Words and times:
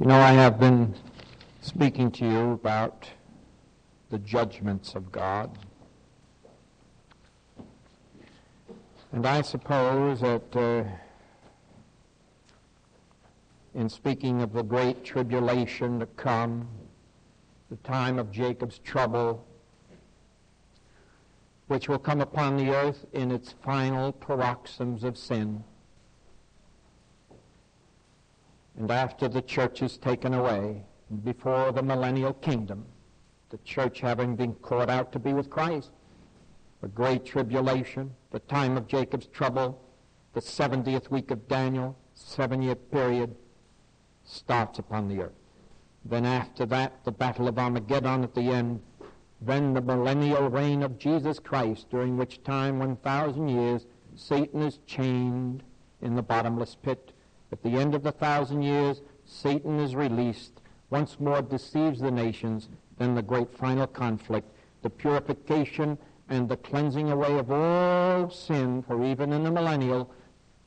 You 0.00 0.06
know, 0.06 0.18
I 0.18 0.32
have 0.32 0.58
been 0.58 0.92
speaking 1.60 2.10
to 2.10 2.28
you 2.28 2.50
about 2.50 3.08
the 4.10 4.18
judgments 4.18 4.96
of 4.96 5.12
God. 5.12 5.56
And 9.12 9.24
I 9.24 9.40
suppose 9.42 10.20
that 10.20 10.56
uh, 10.56 10.82
in 13.72 13.88
speaking 13.88 14.42
of 14.42 14.52
the 14.52 14.64
great 14.64 15.04
tribulation 15.04 16.00
to 16.00 16.06
come, 16.06 16.66
the 17.70 17.76
time 17.76 18.18
of 18.18 18.32
Jacob's 18.32 18.80
trouble, 18.80 19.46
which 21.68 21.88
will 21.88 22.00
come 22.00 22.20
upon 22.20 22.56
the 22.56 22.74
earth 22.74 23.06
in 23.12 23.30
its 23.30 23.54
final 23.64 24.10
paroxysms 24.10 25.04
of 25.04 25.16
sin, 25.16 25.62
and 28.78 28.90
after 28.90 29.28
the 29.28 29.42
church 29.42 29.82
is 29.82 29.96
taken 29.96 30.34
away, 30.34 30.82
before 31.22 31.70
the 31.72 31.82
millennial 31.82 32.34
kingdom, 32.34 32.84
the 33.50 33.58
church 33.58 34.00
having 34.00 34.34
been 34.34 34.54
caught 34.54 34.90
out 34.90 35.12
to 35.12 35.18
be 35.18 35.32
with 35.32 35.48
Christ, 35.48 35.90
the 36.80 36.88
great 36.88 37.24
tribulation, 37.24 38.12
the 38.32 38.40
time 38.40 38.76
of 38.76 38.88
Jacob's 38.88 39.28
trouble, 39.28 39.80
the 40.32 40.40
70th 40.40 41.10
week 41.10 41.30
of 41.30 41.46
Daniel, 41.46 41.96
seven-year 42.14 42.74
period, 42.74 43.34
starts 44.24 44.78
upon 44.78 45.08
the 45.08 45.22
earth. 45.22 45.32
Then 46.04 46.26
after 46.26 46.66
that, 46.66 47.04
the 47.04 47.12
battle 47.12 47.48
of 47.48 47.58
Armageddon 47.58 48.24
at 48.24 48.34
the 48.34 48.50
end, 48.50 48.80
then 49.40 49.72
the 49.72 49.80
millennial 49.80 50.50
reign 50.50 50.82
of 50.82 50.98
Jesus 50.98 51.38
Christ, 51.38 51.88
during 51.90 52.16
which 52.16 52.42
time, 52.42 52.78
1,000 52.80 53.48
years, 53.48 53.86
Satan 54.16 54.62
is 54.62 54.80
chained 54.86 55.62
in 56.02 56.14
the 56.16 56.22
bottomless 56.22 56.76
pit 56.82 57.13
at 57.54 57.62
the 57.62 57.78
end 57.78 57.94
of 57.94 58.02
the 58.02 58.10
thousand 58.10 58.62
years, 58.62 59.00
Satan 59.24 59.78
is 59.78 59.94
released, 59.94 60.60
once 60.90 61.20
more 61.20 61.40
deceives 61.40 62.00
the 62.00 62.10
nations, 62.10 62.68
then 62.98 63.14
the 63.14 63.22
great 63.22 63.54
final 63.56 63.86
conflict, 63.86 64.50
the 64.82 64.90
purification 64.90 65.96
and 66.28 66.48
the 66.48 66.56
cleansing 66.56 67.12
away 67.12 67.38
of 67.38 67.52
all 67.52 68.28
sin, 68.28 68.82
for 68.82 69.04
even 69.04 69.32
in 69.32 69.44
the 69.44 69.52
millennial, 69.52 70.10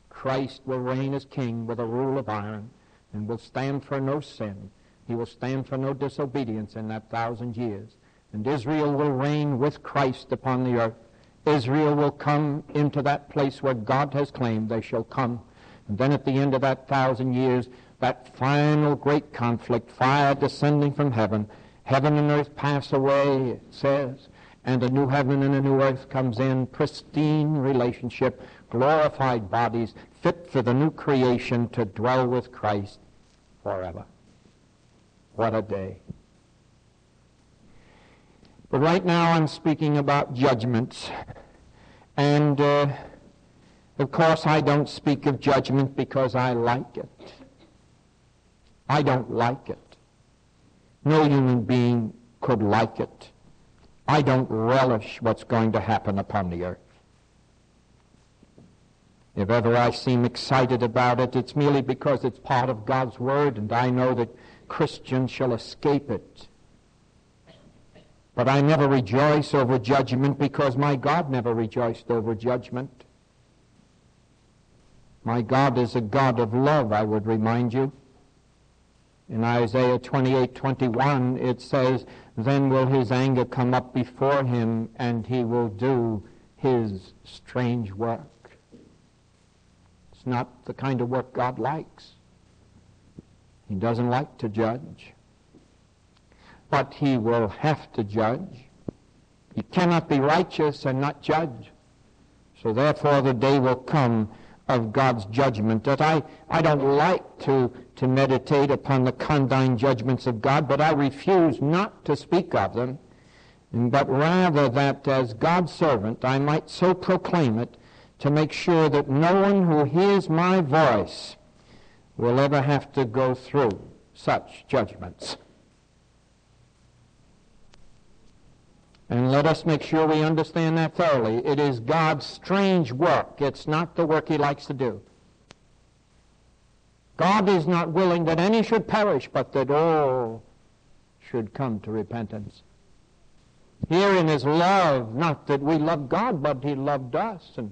Christ 0.08 0.62
will 0.66 0.80
reign 0.80 1.14
as 1.14 1.26
king 1.26 1.68
with 1.68 1.82
a 1.82 1.86
rule 1.86 2.18
of 2.18 2.30
iron 2.30 2.70
and 3.12 3.28
will 3.28 3.38
stand 3.38 3.84
for 3.84 4.00
no 4.00 4.22
sin. 4.22 4.72
He 5.08 5.14
will 5.14 5.26
stand 5.26 5.68
for 5.68 5.78
no 5.78 5.94
disobedience 5.94 6.78
in 6.78 6.88
that 6.88 7.10
thousand 7.10 7.58
years. 7.58 7.98
And 8.32 8.48
Israel 8.48 8.94
will 8.94 9.12
reign 9.12 9.60
with 9.60 9.84
Christ 9.84 10.32
upon 10.32 10.64
the 10.64 10.80
earth. 10.80 11.04
Israel 11.46 11.96
will 11.96 12.12
come 12.12 12.64
into 12.74 13.02
that 13.02 13.28
place 13.28 13.62
where 13.62 13.74
God 13.74 14.14
has 14.14 14.32
claimed 14.32 14.70
they 14.70 14.80
shall 14.80 15.04
come 15.04 15.42
and 15.88 15.98
then 15.98 16.12
at 16.12 16.26
the 16.26 16.32
end 16.32 16.54
of 16.54 16.62
that 16.62 16.88
thousand 16.88 17.34
years, 17.34 17.70
that 18.00 18.36
final 18.38 18.96
great 18.96 19.34
conflict, 19.34 19.92
fire 19.92 20.36
descending 20.36 20.94
from 20.94 21.12
heaven, 21.12 21.48
heaven 21.84 22.18
and 22.18 22.30
earth 22.30 22.56
pass 22.56 22.94
away, 22.94 23.52
it 23.52 23.62
says, 23.72 24.28
and 24.66 24.84
a 24.84 24.90
new 24.90 25.08
heaven 25.08 25.44
and 25.44 25.56
a 25.56 25.62
new 25.62 25.82
earth 25.82 26.10
comes 26.10 26.40
in, 26.40 26.68
pristine 26.68 27.54
relationship, 27.54 28.42
glorified 28.70 29.50
bodies, 29.50 29.94
fit 30.22 30.50
for 30.52 30.62
the 30.62 30.74
new 30.74 30.92
creation 30.92 31.70
to 31.70 31.86
dwell 31.86 32.28
with 32.28 32.52
Christ 32.52 33.00
forever. 33.64 34.04
What 35.36 35.56
a 35.56 35.62
day. 35.62 36.00
But 38.70 38.80
right 38.80 39.06
now 39.06 39.32
I'm 39.32 39.48
speaking 39.48 39.98
about 39.98 40.34
judgments. 40.34 41.10
And 42.18 42.60
uh, 42.60 42.90
of 44.00 44.12
course, 44.12 44.46
I 44.46 44.62
don't 44.62 44.88
speak 44.88 45.26
of 45.26 45.40
judgment 45.40 45.96
because 45.96 46.36
I 46.36 46.54
like 46.54 46.98
it. 46.98 47.10
I 48.88 49.02
don't 49.02 49.32
like 49.32 49.70
it. 49.70 49.98
No 51.04 51.24
human 51.24 51.64
being 51.64 52.14
could 52.42 52.62
like 52.62 53.00
it. 53.00 53.32
I 54.08 54.22
don't 54.22 54.50
relish 54.50 55.22
what's 55.22 55.44
going 55.44 55.72
to 55.74 55.80
happen 55.80 56.20
upon 56.20 56.50
the 56.50 56.64
earth. 56.64 56.78
If 59.36 59.50
ever 59.50 59.76
I 59.76 59.92
seem 59.92 60.26
excited 60.26 60.82
about 60.82 61.20
it, 61.20 61.36
it's 61.36 61.56
merely 61.56 61.82
because 61.82 62.24
it's 62.24 62.40
part 62.40 62.70
of 62.70 62.86
God's 62.86 63.20
Word 63.20 63.58
and 63.58 63.72
I 63.72 63.90
know 63.90 64.14
that 64.16 64.36
Christians 64.68 65.32
shall 65.32 65.54
escape 65.54 66.10
it. 66.10 66.48
But 68.36 68.48
I 68.48 68.62
never 68.62 68.88
rejoice 68.88 69.54
over 69.54 69.80
judgment 69.80 70.38
because 70.38 70.78
my 70.78 70.96
God 70.96 71.30
never 71.30 71.54
rejoiced 71.54 72.10
over 72.10 72.36
judgment. 72.36 73.04
My 75.28 75.42
God 75.42 75.78
is 75.78 75.94
a 75.94 76.00
God 76.00 76.40
of 76.40 76.54
love, 76.54 76.94
I 76.94 77.04
would 77.04 77.28
remind 77.28 77.74
you. 77.74 77.92
In 79.28 79.44
Isaiah 79.44 80.00
28, 80.00 80.56
21, 80.56 81.38
it 81.38 81.60
says, 81.60 82.06
Then 82.38 82.70
will 82.70 82.86
his 82.86 83.12
anger 83.12 83.44
come 83.44 83.74
up 83.74 83.94
before 83.94 84.46
him, 84.46 84.88
and 84.96 85.28
he 85.28 85.44
will 85.44 85.68
do 85.68 86.24
his 86.56 87.12
strange 87.26 87.92
work. 87.92 88.58
It's 90.14 90.26
not 90.26 90.64
the 90.64 90.74
kind 90.74 91.02
of 91.02 91.10
work 91.10 91.34
God 91.34 91.60
likes. 91.60 92.14
He 93.68 93.76
doesn't 93.76 94.10
like 94.10 94.38
to 94.38 94.48
judge. 94.48 95.12
But 96.70 96.94
he 96.94 97.18
will 97.18 97.50
have 97.50 97.92
to 97.92 98.04
judge. 98.06 98.70
He 99.54 99.64
cannot 99.64 100.08
be 100.08 100.22
righteous 100.22 100.86
and 100.86 101.02
not 101.02 101.22
judge. 101.22 101.74
So 102.64 102.72
therefore 102.72 103.22
the 103.22 103.34
day 103.34 103.60
will 103.60 103.76
come 103.76 104.30
of 104.68 104.92
God's 104.92 105.26
judgment. 105.26 105.84
That 105.84 106.02
I, 106.02 106.24
I 106.50 106.62
don't 106.62 106.96
like 106.96 107.40
to, 107.40 107.72
to 107.96 108.08
meditate 108.08 108.72
upon 108.72 109.04
the 109.04 109.12
condign 109.12 109.78
judgments 109.78 110.28
of 110.28 110.42
God, 110.42 110.68
but 110.68 110.82
I 110.82 110.92
refuse 110.92 111.62
not 111.62 112.04
to 112.06 112.16
speak 112.16 112.54
of 112.54 112.74
them, 112.74 113.00
but 113.72 114.10
rather 114.10 114.70
that 114.70 115.08
as 115.08 115.34
God's 115.34 115.72
servant 115.72 116.24
I 116.24 116.40
might 116.40 116.70
so 116.70 116.94
proclaim 116.94 117.60
it 117.60 117.78
to 118.20 118.30
make 118.30 118.52
sure 118.52 118.90
that 118.90 119.10
no 119.10 119.42
one 119.42 119.68
who 119.68 119.84
hears 119.84 120.30
my 120.30 120.62
voice 120.62 121.36
will 122.18 122.40
ever 122.40 122.62
have 122.62 122.92
to 122.94 123.06
go 123.06 123.36
through 123.36 123.80
such 124.14 124.66
judgments. 124.68 125.38
And 129.10 129.32
let 129.32 129.46
us 129.46 129.66
make 129.66 129.84
sure 129.84 130.06
we 130.06 130.22
understand 130.22 130.78
that 130.78 130.96
thoroughly. 130.96 131.38
It 131.46 131.60
is 131.60 131.80
God's 131.80 132.26
strange 132.26 132.92
work. 132.92 133.42
It's 133.42 133.68
not 133.68 133.96
the 133.96 134.06
work 134.06 134.28
he 134.28 134.38
likes 134.38 134.66
to 134.66 134.74
do. 134.74 135.02
God 137.16 137.48
is 137.50 137.68
not 137.68 137.92
willing 137.92 138.26
that 138.26 138.40
any 138.40 138.62
should 138.64 138.88
perish, 138.88 139.30
but 139.32 139.54
that 139.54 139.72
all 139.72 140.44
should 141.20 141.54
come 141.54 141.80
to 141.82 141.92
repentance. 141.92 142.64
Herein 143.90 144.28
is 144.28 144.44
love, 144.44 145.16
not 145.16 145.48
that 145.48 145.62
we 145.62 145.78
love 145.78 146.10
God, 146.10 146.44
but 146.44 146.64
he 146.64 146.76
loved 146.76 147.16
us 147.16 147.54
and 147.58 147.72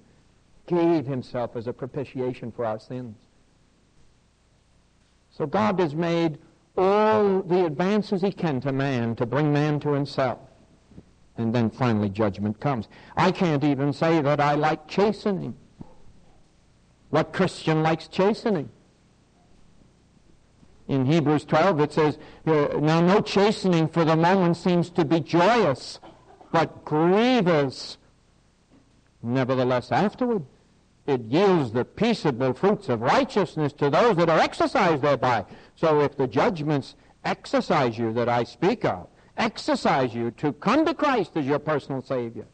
gave 0.68 1.06
himself 1.06 1.56
as 1.56 1.68
a 1.68 1.74
propitiation 1.74 2.52
for 2.52 2.66
our 2.66 2.80
sins. 2.80 3.16
So 5.32 5.46
God 5.46 5.80
has 5.80 5.94
made 5.94 6.38
all 6.78 7.42
the 7.42 7.66
advances 7.66 8.22
he 8.22 8.32
can 8.32 8.62
to 8.62 8.72
man 8.72 9.16
to 9.18 9.26
bring 9.26 9.52
man 9.52 9.80
to 9.82 9.92
himself 9.92 10.40
and 11.38 11.54
then 11.54 11.70
finally 11.70 12.10
judgment 12.10 12.60
comes. 12.60 12.88
I 13.16 13.32
can't 13.32 13.64
even 13.64 13.94
say 13.94 14.22
that 14.22 14.40
I 14.40 14.56
like 14.56 14.88
chastening. 14.88 15.56
What 17.10 17.34
Christian 17.34 17.84
likes 17.84 18.08
chastening? 18.08 18.70
In 20.88 21.06
Hebrews 21.06 21.46
12 21.46 21.80
it 21.82 21.94
says, 21.94 22.18
Now 22.46 23.02
no 23.02 23.22
chastening 23.22 23.88
for 23.88 24.06
the 24.06 24.16
moment 24.16 24.58
seems 24.58 24.90
to 24.92 25.06
be 25.06 25.20
joyous, 25.20 26.00
but 26.52 26.86
grievous. 26.86 27.98
Nevertheless, 29.24 29.92
afterward, 29.92 30.46
it 31.08 31.22
yields 31.22 31.72
the 31.72 31.86
peaceable 31.86 32.54
fruits 32.54 32.90
of 32.90 33.02
righteousness 33.02 33.74
to 33.74 33.90
those 33.90 34.16
that 34.18 34.30
are 34.30 34.40
exercised 34.40 35.02
thereby. 35.02 35.46
So 35.76 36.02
if 36.02 36.16
the 36.16 36.28
judgments 36.28 36.96
exercise 37.24 37.98
you 37.98 38.14
that 38.14 38.30
I 38.30 38.44
speak 38.44 38.86
of, 38.86 39.08
exercise 39.38 40.14
you 40.14 40.32
to 40.32 40.54
come 40.54 40.86
to 40.86 40.94
Christ 40.94 41.32
as 41.36 41.46
your 41.46 41.60
personal 41.60 42.02
Savior 42.02 42.46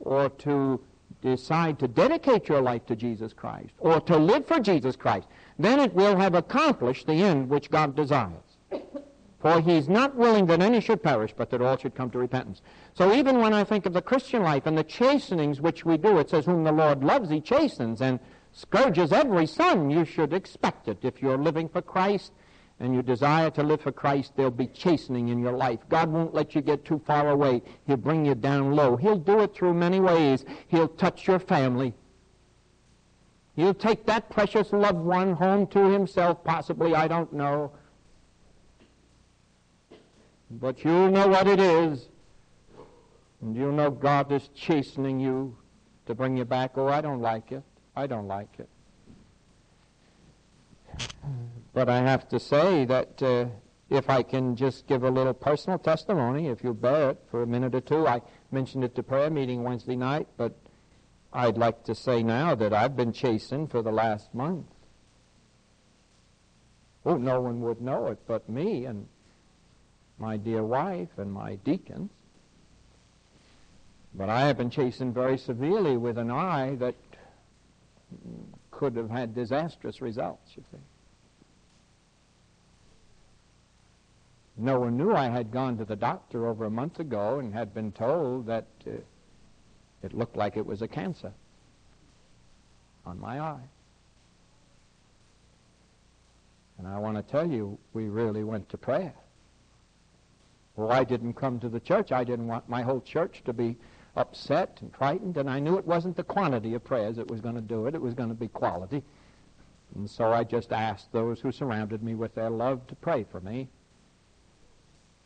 or 0.00 0.28
to 0.30 0.80
decide 1.22 1.78
to 1.78 1.88
dedicate 1.88 2.48
your 2.48 2.60
life 2.60 2.86
to 2.86 2.96
Jesus 2.96 3.32
Christ 3.32 3.72
or 3.78 4.00
to 4.00 4.16
live 4.16 4.46
for 4.46 4.58
Jesus 4.60 4.96
Christ, 4.96 5.28
then 5.58 5.80
it 5.80 5.92
will 5.94 6.16
have 6.16 6.34
accomplished 6.34 7.06
the 7.06 7.14
end 7.14 7.48
which 7.48 7.70
God 7.70 7.94
desires. 7.94 8.34
For 9.40 9.60
he's 9.62 9.88
not 9.88 10.16
willing 10.16 10.46
that 10.46 10.60
any 10.60 10.80
should 10.80 11.02
perish, 11.02 11.32
but 11.34 11.48
that 11.50 11.62
all 11.62 11.78
should 11.78 11.94
come 11.94 12.10
to 12.10 12.18
repentance. 12.18 12.60
So 12.94 13.14
even 13.14 13.38
when 13.38 13.54
I 13.54 13.64
think 13.64 13.86
of 13.86 13.94
the 13.94 14.02
Christian 14.02 14.42
life 14.42 14.66
and 14.66 14.76
the 14.76 14.84
chastenings 14.84 15.62
which 15.62 15.84
we 15.84 15.96
do, 15.96 16.18
it 16.18 16.28
says, 16.28 16.44
Whom 16.44 16.62
the 16.62 16.72
Lord 16.72 17.02
loves, 17.02 17.30
he 17.30 17.40
chastens 17.40 18.02
and 18.02 18.20
scourges 18.52 19.12
every 19.12 19.46
son. 19.46 19.88
You 19.88 20.04
should 20.04 20.34
expect 20.34 20.88
it. 20.88 20.98
If 21.02 21.22
you're 21.22 21.38
living 21.38 21.70
for 21.70 21.80
Christ, 21.80 22.32
and 22.80 22.94
you 22.94 23.02
desire 23.02 23.50
to 23.50 23.62
live 23.62 23.82
for 23.82 23.92
Christ, 23.92 24.32
there'll 24.36 24.50
be 24.50 24.66
chastening 24.66 25.28
in 25.28 25.38
your 25.38 25.52
life. 25.52 25.80
God 25.90 26.10
won't 26.10 26.32
let 26.32 26.54
you 26.54 26.62
get 26.62 26.84
too 26.84 27.00
far 27.06 27.28
away. 27.28 27.62
He'll 27.86 27.98
bring 27.98 28.24
you 28.24 28.34
down 28.34 28.72
low. 28.72 28.96
He'll 28.96 29.18
do 29.18 29.40
it 29.40 29.54
through 29.54 29.74
many 29.74 30.00
ways. 30.00 30.46
He'll 30.68 30.88
touch 30.88 31.28
your 31.28 31.38
family. 31.38 31.94
He'll 33.54 33.74
take 33.74 34.06
that 34.06 34.30
precious 34.30 34.72
loved 34.72 34.98
one 34.98 35.34
home 35.34 35.66
to 35.68 35.90
himself, 35.90 36.42
possibly, 36.42 36.94
I 36.94 37.06
don't 37.06 37.30
know. 37.34 37.72
But 40.50 40.82
you'll 40.82 41.10
know 41.10 41.28
what 41.28 41.46
it 41.46 41.60
is. 41.60 42.08
And 43.42 43.54
you'll 43.54 43.72
know 43.72 43.90
God 43.90 44.32
is 44.32 44.48
chastening 44.54 45.20
you 45.20 45.54
to 46.06 46.14
bring 46.14 46.36
you 46.36 46.46
back. 46.46 46.72
Oh, 46.76 46.88
I 46.88 47.02
don't 47.02 47.20
like 47.20 47.52
it. 47.52 47.62
I 47.94 48.06
don't 48.06 48.26
like 48.26 48.58
it. 48.58 48.68
But 51.80 51.88
I 51.88 52.02
have 52.02 52.28
to 52.28 52.38
say 52.38 52.84
that 52.84 53.22
uh, 53.22 53.46
if 53.88 54.10
I 54.10 54.22
can 54.22 54.54
just 54.54 54.86
give 54.86 55.02
a 55.02 55.10
little 55.10 55.32
personal 55.32 55.78
testimony, 55.78 56.48
if 56.48 56.62
you'll 56.62 56.74
bear 56.74 57.08
it 57.08 57.22
for 57.30 57.42
a 57.42 57.46
minute 57.46 57.74
or 57.74 57.80
two, 57.80 58.06
I 58.06 58.20
mentioned 58.52 58.84
it 58.84 58.94
to 58.96 59.02
prayer 59.02 59.30
meeting 59.30 59.62
Wednesday 59.62 59.96
night, 59.96 60.28
but 60.36 60.54
I'd 61.32 61.56
like 61.56 61.84
to 61.84 61.94
say 61.94 62.22
now 62.22 62.54
that 62.54 62.74
I've 62.74 62.96
been 62.96 63.14
chastened 63.14 63.70
for 63.70 63.80
the 63.80 63.92
last 63.92 64.34
month. 64.34 64.66
Oh, 67.06 67.16
no 67.16 67.40
one 67.40 67.62
would 67.62 67.80
know 67.80 68.08
it 68.08 68.18
but 68.26 68.46
me 68.46 68.84
and 68.84 69.08
my 70.18 70.36
dear 70.36 70.62
wife 70.62 71.16
and 71.16 71.32
my 71.32 71.54
deacons. 71.64 72.10
But 74.12 74.28
I 74.28 74.40
have 74.48 74.58
been 74.58 74.68
chastened 74.68 75.14
very 75.14 75.38
severely 75.38 75.96
with 75.96 76.18
an 76.18 76.30
eye 76.30 76.74
that 76.74 76.94
could 78.70 78.96
have 78.96 79.08
had 79.08 79.34
disastrous 79.34 80.02
results, 80.02 80.52
you 80.56 80.64
see. 80.70 80.89
No 84.60 84.78
one 84.78 84.98
knew 84.98 85.14
I 85.14 85.30
had 85.30 85.50
gone 85.50 85.78
to 85.78 85.86
the 85.86 85.96
doctor 85.96 86.46
over 86.46 86.66
a 86.66 86.70
month 86.70 87.00
ago 87.00 87.38
and 87.38 87.54
had 87.54 87.72
been 87.72 87.92
told 87.92 88.44
that 88.46 88.66
uh, 88.86 88.90
it 90.02 90.12
looked 90.12 90.36
like 90.36 90.58
it 90.58 90.66
was 90.66 90.82
a 90.82 90.88
cancer 90.88 91.32
on 93.06 93.18
my 93.18 93.40
eye. 93.40 93.68
And 96.76 96.86
I 96.86 96.98
want 96.98 97.16
to 97.16 97.22
tell 97.22 97.50
you, 97.50 97.78
we 97.94 98.10
really 98.10 98.44
went 98.44 98.68
to 98.68 98.76
prayer. 98.76 99.14
Well, 100.76 100.92
I 100.92 101.04
didn't 101.04 101.34
come 101.34 101.58
to 101.60 101.70
the 101.70 101.80
church. 101.80 102.12
I 102.12 102.22
didn't 102.22 102.46
want 102.46 102.68
my 102.68 102.82
whole 102.82 103.00
church 103.00 103.42
to 103.46 103.54
be 103.54 103.78
upset 104.14 104.76
and 104.82 104.94
frightened, 104.94 105.38
and 105.38 105.48
I 105.48 105.58
knew 105.58 105.78
it 105.78 105.86
wasn't 105.86 106.16
the 106.16 106.22
quantity 106.22 106.74
of 106.74 106.84
prayers 106.84 107.16
that 107.16 107.30
was 107.30 107.40
going 107.40 107.54
to 107.54 107.62
do 107.62 107.86
it. 107.86 107.94
It 107.94 108.02
was 108.02 108.12
going 108.12 108.28
to 108.28 108.34
be 108.34 108.48
quality. 108.48 109.02
And 109.94 110.08
so 110.08 110.34
I 110.34 110.44
just 110.44 110.70
asked 110.70 111.12
those 111.12 111.40
who 111.40 111.50
surrounded 111.50 112.02
me 112.02 112.14
with 112.14 112.34
their 112.34 112.50
love 112.50 112.86
to 112.88 112.94
pray 112.94 113.24
for 113.24 113.40
me. 113.40 113.70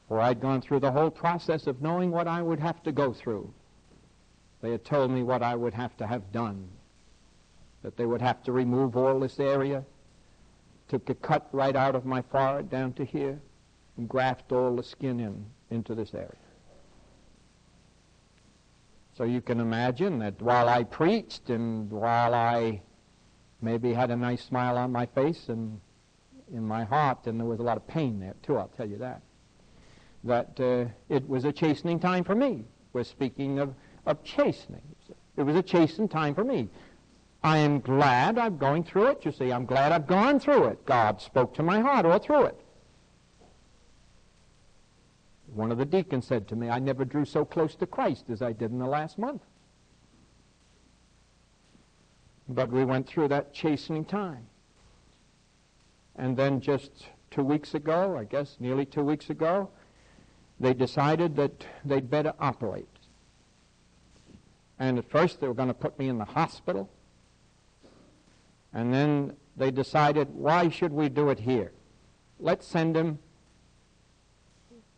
For 0.09 0.21
I'd 0.21 0.41
gone 0.41 0.61
through 0.61 0.81
the 0.81 0.93
whole 0.93 1.11
process 1.11 1.67
of 1.67 1.81
knowing 1.81 2.11
what 2.11 2.29
I 2.29 2.43
would 2.43 2.61
have 2.61 2.83
to 2.83 2.93
go 2.93 3.13
through. 3.13 3.53
They 4.61 4.71
had 4.71 4.85
told 4.85 5.11
me 5.11 5.23
what 5.23 5.43
I 5.43 5.55
would 5.55 5.75
have 5.75 5.97
to 5.99 6.07
have 6.07 6.33
done. 6.33 6.69
That 7.83 7.97
they 7.97 8.07
would 8.07 8.23
have 8.23 8.43
to 8.45 8.53
remove 8.53 8.97
all 8.97 9.21
this 9.21 9.39
area, 9.39 9.85
took 10.89 11.09
a 11.11 11.15
cut 11.15 11.49
right 11.53 11.77
out 11.77 11.95
of 11.95 12.05
my 12.05 12.23
forehead 12.23 12.71
down 12.71 12.93
to 12.95 13.05
here, 13.05 13.41
and 13.97 14.09
graft 14.09 14.53
all 14.53 14.77
the 14.77 14.83
skin 14.83 15.21
in 15.21 15.45
into 15.71 15.95
this 15.95 16.15
area. 16.15 16.37
So 19.17 19.25
you 19.25 19.41
can 19.41 19.61
imagine 19.61 20.19
that 20.19 20.41
while 20.43 20.69
I 20.69 20.85
preached 20.85 21.49
and 21.51 21.91
while 21.91 22.35
I 22.35 22.83
maybe 23.63 23.93
had 23.93 24.11
a 24.11 24.17
nice 24.17 24.43
smile 24.45 24.77
on 24.77 24.91
my 24.93 25.07
face 25.07 25.49
and 25.49 25.81
in 26.53 26.67
my 26.67 26.85
heart, 26.85 27.27
and 27.27 27.39
there 27.39 27.47
was 27.47 27.61
a 27.61 27.63
lot 27.63 27.77
of 27.77 27.87
pain 27.87 28.19
there 28.19 28.35
too, 28.43 28.59
I'll 28.59 28.69
tell 28.69 28.89
you 28.89 28.99
that, 28.99 29.23
that 30.25 30.59
uh, 30.59 30.87
it 31.09 31.29
was 31.29 31.45
a 31.45 31.53
chastening 31.53 32.01
time 32.01 32.25
for 32.25 32.35
me. 32.35 32.65
We're 32.93 33.05
speaking 33.05 33.59
of, 33.59 33.75
of 34.07 34.23
chastening. 34.25 34.83
It 35.37 35.43
was 35.43 35.57
a 35.57 35.63
chastening 35.63 36.09
time 36.09 36.35
for 36.35 36.45
me. 36.45 36.69
I 37.43 37.59
am 37.59 37.81
glad 37.81 38.39
I'm 38.39 38.57
going 38.57 38.85
through 38.85 39.09
it. 39.09 39.25
You 39.25 39.33
see, 39.33 39.53
I'm 39.53 39.67
glad 39.67 39.93
I've 39.93 40.07
gone 40.07 40.41
through 40.41 40.65
it. 40.69 40.87
God 40.87 41.21
spoke 41.21 41.55
to 41.55 41.63
my 41.63 41.81
heart 41.81 42.07
all 42.07 42.19
through 42.19 42.45
it. 42.45 42.61
One 45.53 45.71
of 45.71 45.79
the 45.79 45.85
deacons 45.85 46.27
said 46.27 46.49
to 46.49 46.57
me, 46.57 46.71
I 46.71 46.79
never 46.79 47.05
drew 47.05 47.25
so 47.25 47.45
close 47.45 47.75
to 47.77 47.87
Christ 47.87 48.31
as 48.31 48.41
I 48.43 48.53
did 48.53 48.73
in 48.73 48.79
the 48.79 48.87
last 48.87 49.19
month. 49.19 49.43
But 52.49 52.71
we 52.71 52.85
went 52.85 53.07
through 53.07 53.29
that 53.29 53.53
chastening 53.53 54.05
time. 54.05 54.47
And 56.17 56.37
then 56.37 56.61
just 56.61 57.09
two 57.31 57.45
weeks 57.45 57.75
ago, 57.75 58.17
I 58.19 58.25
guess 58.25 58.57
nearly 58.59 58.87
two 58.87 59.03
weeks 59.03 59.31
ago, 59.31 59.71
they 60.61 60.75
decided 60.75 61.37
that 61.37 61.67
they'd 61.85 62.09
better 62.09 62.33
operate. 62.39 62.89
And 64.79 64.99
at 64.99 65.11
first 65.11 65.41
they 65.41 65.49
were 65.49 65.55
going 65.55 65.69
to 65.69 65.75
put 65.75 65.99
me 65.99 66.09
in 66.09 66.19
the 66.19 66.25
hospital. 66.25 66.91
And 68.73 68.93
then 68.93 69.37
they 69.57 69.71
decided, 69.71 70.29
why 70.31 70.69
should 70.69 70.93
we 70.93 71.09
do 71.09 71.31
it 71.31 71.39
here? 71.39 71.73
Let's 72.41 72.67
send 72.67 72.97
him 72.97 73.19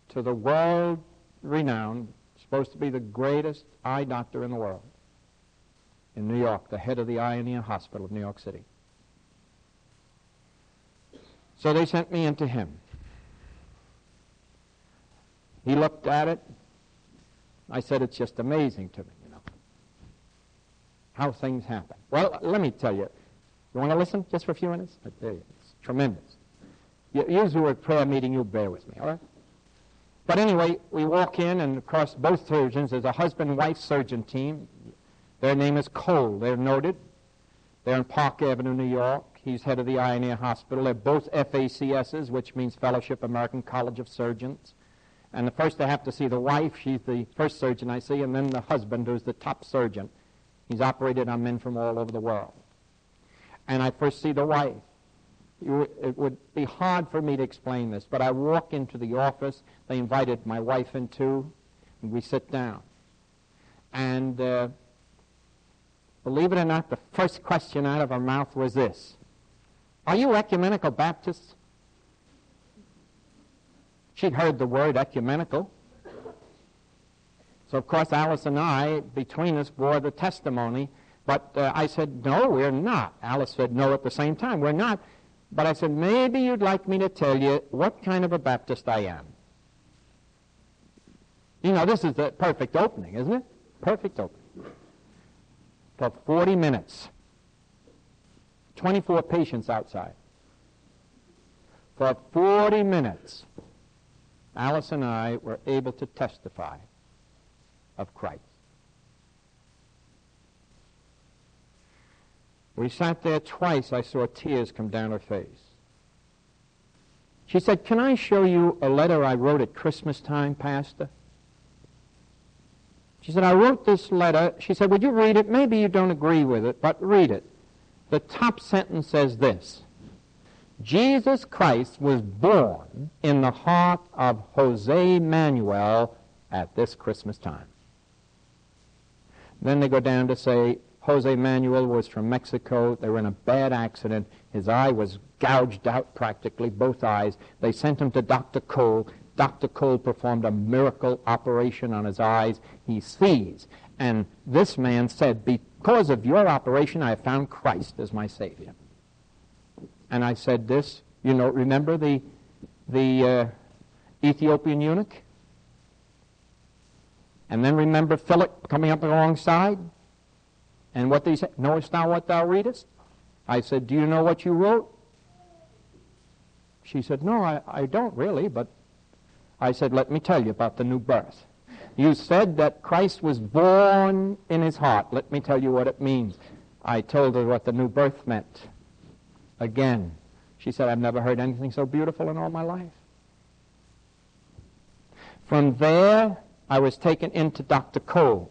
to 0.09 0.23
the 0.23 0.35
world 0.35 1.03
renowned, 1.43 2.13
supposed 2.41 2.73
to 2.73 2.79
be 2.79 2.91
the 2.91 3.01
greatest 3.01 3.67
eye 3.85 4.05
doctor 4.05 4.45
in 4.45 4.51
the 4.51 4.57
world, 4.57 4.83
in 6.17 6.27
New 6.27 6.39
York, 6.39 6.71
the 6.71 6.79
head 6.79 6.99
of 6.99 7.07
the 7.07 7.19
Eye 7.19 7.35
and 7.35 7.49
Ear 7.49 7.61
Hospital 7.61 8.07
of 8.07 8.13
New 8.13 8.21
York 8.21 8.39
City. 8.39 8.65
So 11.57 11.73
they 11.73 11.87
sent 11.87 12.11
me 12.11 12.25
into 12.25 12.47
him. 12.47 12.79
He 15.67 15.75
looked 15.75 16.07
at 16.07 16.29
it. 16.29 16.41
I 17.69 17.81
said, 17.81 18.01
it's 18.01 18.17
just 18.17 18.39
amazing 18.39 18.89
to 18.91 19.01
me, 19.01 19.11
you 19.25 19.31
know, 19.33 19.41
how 21.13 21.33
things 21.33 21.65
happen. 21.65 21.97
Well, 22.11 22.39
let 22.41 22.61
me 22.61 22.71
tell 22.71 22.95
you. 22.95 23.11
You 23.75 23.81
want 23.81 23.91
to 23.91 23.97
listen 23.97 24.25
just 24.31 24.47
for 24.47 24.53
a 24.53 24.55
few 24.55 24.71
minutes? 24.71 24.99
I 25.05 25.11
tell 25.21 25.33
you, 25.33 25.43
it's 25.61 25.75
tremendous. 25.83 26.37
Use 27.13 27.53
the 27.53 27.61
word 27.61 27.83
prayer 27.83 28.07
meeting, 28.07 28.33
you'll 28.33 28.45
bear 28.45 28.71
with 28.71 28.87
me, 28.89 28.95
all 29.01 29.09
right? 29.09 29.19
But 30.27 30.39
anyway, 30.39 30.79
we 30.93 31.05
walk 31.05 31.41
in, 31.41 31.61
and 31.61 31.85
course, 31.85 32.15
both 32.15 32.47
surgeons, 32.47 32.93
there's 32.93 33.05
a 33.05 33.13
husband-wife 33.13 33.77
surgeon 33.77 34.23
team. 34.23 34.69
Their 35.41 35.55
name 35.55 35.77
is 35.77 35.89
Cole. 35.89 36.39
They're 36.39 36.57
noted. 36.57 36.97
They're 37.85 37.97
in 37.97 38.05
Park 38.05 38.43
Avenue, 38.43 38.75
New 38.75 38.89
York. 38.89 39.25
He's 39.45 39.63
head 39.63 39.79
of 39.79 39.87
the 39.87 39.99
Ear 39.99 40.37
Hospital. 40.37 40.85
They're 40.85 40.95
both 40.95 41.31
FACSs, 41.33 42.31
which 42.31 42.55
means 42.55 42.75
Fellowship 42.75 43.23
American 43.23 43.63
College 43.63 43.99
of 43.99 44.09
Surgeons. 44.09 44.75
And 45.37 45.47
the 45.47 45.53
first 45.53 45.81
I 45.81 45.87
have 45.87 46.03
to 46.05 46.11
see 46.11 46.27
the 46.27 46.41
wife. 46.41 46.73
She's 46.83 47.01
the 47.07 47.27
first 47.37 47.61
surgeon 47.61 47.91
I 47.91 48.01
see, 48.01 48.23
and 48.23 48.35
then 48.35 48.49
the 48.49 48.63
husband, 48.63 49.07
who's 49.07 49.23
the 49.23 49.35
top 49.35 49.65
surgeon. 49.65 50.09
He's 50.69 50.81
operated 50.81 51.29
on 51.29 51.45
men 51.45 51.61
from 51.61 51.77
all 51.77 51.99
over 51.99 52.11
the 52.11 52.21
world. 52.21 52.55
And 53.69 53.81
I 53.83 53.93
first 53.93 54.21
see 54.21 54.33
the 54.33 54.47
wife 54.47 54.75
it 55.61 56.17
would 56.19 56.37
be 56.55 56.65
hard 56.65 57.09
for 57.11 57.23
me 57.23 57.37
to 57.37 57.43
explain 57.43 57.91
this, 57.91 58.07
but 58.09 58.21
I 58.21 58.31
walk 58.31 58.73
into 58.73 58.99
the 58.99 59.15
office. 59.15 59.63
They 59.89 59.99
invited 59.99 60.45
my 60.45 60.61
wife 60.61 60.95
in 60.95 61.09
too, 61.09 61.51
and 62.03 62.13
we 62.13 62.21
sit 62.21 62.51
down. 62.51 62.83
And 63.93 64.41
uh, 64.41 64.69
believe 66.25 66.53
it 66.53 66.59
or 66.59 66.65
not, 66.65 66.91
the 66.91 66.99
first 67.13 67.43
question 67.43 67.87
out 67.87 68.03
of 68.03 68.11
her 68.11 68.21
mouth 68.21 68.55
was 68.55 68.75
this 68.75 69.17
Are 70.07 70.17
you 70.17 70.35
ecumenical 70.35 70.91
Baptists? 70.91 71.56
She'd 74.17 74.35
heard 74.35 74.59
the 74.59 74.67
word 74.67 74.97
ecumenical. 74.97 75.71
So, 77.69 77.79
of 77.79 77.87
course, 77.87 78.13
Alice 78.13 78.47
and 78.47 78.59
I, 78.59 79.01
between 79.01 79.57
us, 79.57 79.71
bore 79.71 80.01
the 80.01 80.11
testimony. 80.11 80.89
But 81.27 81.53
uh, 81.55 81.71
I 81.75 81.87
said, 81.87 82.25
No, 82.25 82.49
we're 82.49 82.71
not. 82.71 83.15
Alice 83.23 83.55
said, 83.57 83.75
No, 83.75 83.93
at 83.93 84.03
the 84.03 84.11
same 84.11 84.35
time. 84.35 84.61
We're 84.61 84.73
not. 84.73 85.01
But 85.53 85.67
I 85.67 85.75
said, 85.75 85.91
maybe 85.91 86.41
you'd 86.41 86.63
like 86.63 86.89
me 86.89 86.99
to 86.99 87.09
tell 87.09 87.41
you 87.41 87.63
what 87.71 88.03
kind 88.03 88.25
of 88.25 88.33
a 88.33 88.39
Baptist 88.39 88.89
I 88.89 89.01
am. 89.01 89.27
You 91.63 91.73
know, 91.73 91.85
this 91.85 92.05
is 92.05 92.15
the 92.15 92.33
perfect 92.33 92.75
opening, 92.77 93.15
isn't 93.15 93.33
it? 93.33 93.43
Perfect 93.81 94.19
opening. 94.19 94.73
For 95.99 96.13
40 96.27 96.57
minutes. 96.57 97.09
24 98.77 99.23
patients 99.23 99.71
outside. 99.71 100.15
For 101.97 102.17
40 102.33 102.83
minutes, 102.83 103.47
Alice 104.57 104.93
and 104.93 105.05
I 105.05 105.39
were 105.43 105.61
able 105.67 105.93
to 105.93 106.07
testify 106.07 106.79
of 107.99 108.15
Christ. 108.15 108.41
We 112.75 112.89
sat 112.89 113.23
there 113.23 113.41
twice. 113.41 113.93
I 113.93 114.03
saw 114.03 114.27
tears 114.27 114.71
come 114.73 114.89
down 114.89 115.11
her 115.11 115.19
face. 115.19 115.47
She 117.47 117.61
said, 117.61 117.85
Can 117.85 117.99
I 117.99 118.15
show 118.15 118.45
you 118.45 118.77
a 118.83 118.89
letter 118.89 119.25
I 119.25 119.35
wrote 119.35 119.61
at 119.61 119.75
Christmas 119.75 120.21
time, 120.21 120.55
Pastor? 120.55 121.09
She 123.21 123.33
said, 123.33 123.45
I 123.45 123.55
wrote 123.55 123.85
this 123.85 124.13
letter. 124.13 124.55
She 124.59 124.75
said, 124.75 124.91
Would 124.91 125.03
you 125.03 125.11
read 125.11 125.37
it? 125.37 125.49
Maybe 125.49 125.79
you 125.79 125.89
don't 125.89 126.11
agree 126.11 126.45
with 126.45 126.65
it, 126.67 126.81
but 126.81 127.03
read 127.03 127.31
it. 127.31 127.45
The 128.11 128.21
top 128.21 128.61
sentence 128.61 129.07
says 129.09 129.39
this 129.39 129.83
Jesus 130.83 131.45
Christ 131.45 132.01
was 132.01 132.21
born 132.21 133.11
in 133.23 133.41
the 133.41 133.51
heart 133.51 134.01
of 134.13 134.43
Jose 134.53 135.19
Manuel 135.19 136.17
at 136.51 136.75
this 136.77 136.95
Christmas 136.95 137.39
time. 137.39 137.67
Then 139.61 139.81
they 139.81 139.89
go 139.89 140.01
down 140.01 140.29
to 140.29 140.37
say, 140.37 140.79
Jose 141.01 141.35
Manuel 141.37 141.87
was 141.87 142.09
from 142.09 142.29
Mexico. 142.29 142.97
They 142.97 143.09
were 143.09 143.19
in 143.19 143.27
a 143.27 143.31
bad 143.31 143.73
accident. 143.73 144.27
His 144.53 144.69
eye 144.69 144.91
was 144.91 145.19
gouged 145.39 145.87
out 145.87 146.15
practically, 146.15 146.69
both 146.69 147.05
eyes. 147.05 147.39
They 147.61 147.73
sent 147.73 148.01
him 148.01 148.11
to 148.11 148.23
Dr. 148.23 148.61
Cole. 148.61 149.09
Dr. 149.37 149.69
Cole 149.69 149.99
performed 149.99 150.45
a 150.45 150.51
miracle 150.51 151.21
operation 151.27 151.93
on 151.93 152.05
his 152.05 152.21
eyes. 152.21 152.61
He 152.87 153.01
sees. 153.01 153.67
And 153.99 154.27
this 154.47 154.77
man 154.77 155.09
said, 155.09 155.45
Because 155.45 156.11
of 156.11 156.27
your 156.27 156.47
operation, 156.49 157.03
I 157.03 157.11
have 157.11 157.25
found 157.25 157.51
Christ 157.51 157.95
as 157.99 158.13
my 158.13 158.27
Savior. 158.27 158.75
And 160.11 160.25
I 160.25 160.35
said 160.35 160.69
this, 160.69 161.03
you 161.23 161.35
know, 161.35 161.49
remember 161.49 161.97
the, 161.97 162.23
the 162.89 163.25
uh, 163.25 163.47
Ethiopian 164.27 164.81
eunuch? 164.81 165.23
And 167.49 167.65
then 167.65 167.77
remember 167.77 168.17
Philip 168.17 168.69
coming 168.69 168.91
up 168.91 169.03
alongside? 169.03 169.79
And 170.95 171.11
what 171.11 171.25
they 171.25 171.37
said, 171.37 171.51
Knowest 171.59 171.93
thou 171.93 172.09
what 172.09 172.27
thou 172.27 172.47
readest? 172.47 172.87
I 173.47 173.61
said, 173.61 173.87
Do 173.87 173.95
you 173.95 174.07
know 174.07 174.23
what 174.23 174.45
you 174.45 174.53
wrote? 174.53 174.93
She 176.83 177.03
said, 177.03 177.23
No, 177.23 177.43
I, 177.43 177.61
I 177.67 177.87
don't 177.87 178.15
really, 178.15 178.49
but 178.49 178.69
I 179.61 179.73
said, 179.73 179.93
Let 179.93 180.11
me 180.11 180.21
tell 180.21 180.43
you 180.45 180.51
about 180.51 180.77
the 180.77 180.85
new 180.85 180.99
birth. 180.99 181.47
You 181.97 182.15
said 182.15 182.57
that 182.59 182.83
Christ 182.83 183.23
was 183.23 183.41
born 183.41 184.39
in 184.49 184.63
his 184.63 184.77
heart. 184.77 185.07
Let 185.13 185.31
me 185.33 185.41
tell 185.41 185.63
you 185.63 185.71
what 185.71 185.87
it 185.87 186.01
means. 186.01 186.39
I 186.85 187.01
told 187.01 187.35
her 187.35 187.45
what 187.45 187.65
the 187.65 187.73
new 187.73 187.89
birth 187.89 188.27
meant. 188.27 188.69
Again, 189.59 190.15
she 190.59 190.73
said, 190.73 190.89
I've 190.89 190.99
never 190.99 191.21
heard 191.21 191.41
anything 191.41 191.71
so 191.71 191.87
beautiful 191.87 192.31
in 192.31 192.37
all 192.37 192.51
my 192.51 192.63
life. 192.63 192.93
From 195.47 195.77
there, 195.77 196.39
I 196.69 196.79
was 196.81 196.97
taken 196.97 197.31
into 197.31 197.63
Dr. 197.63 198.01
Cole. 198.01 198.51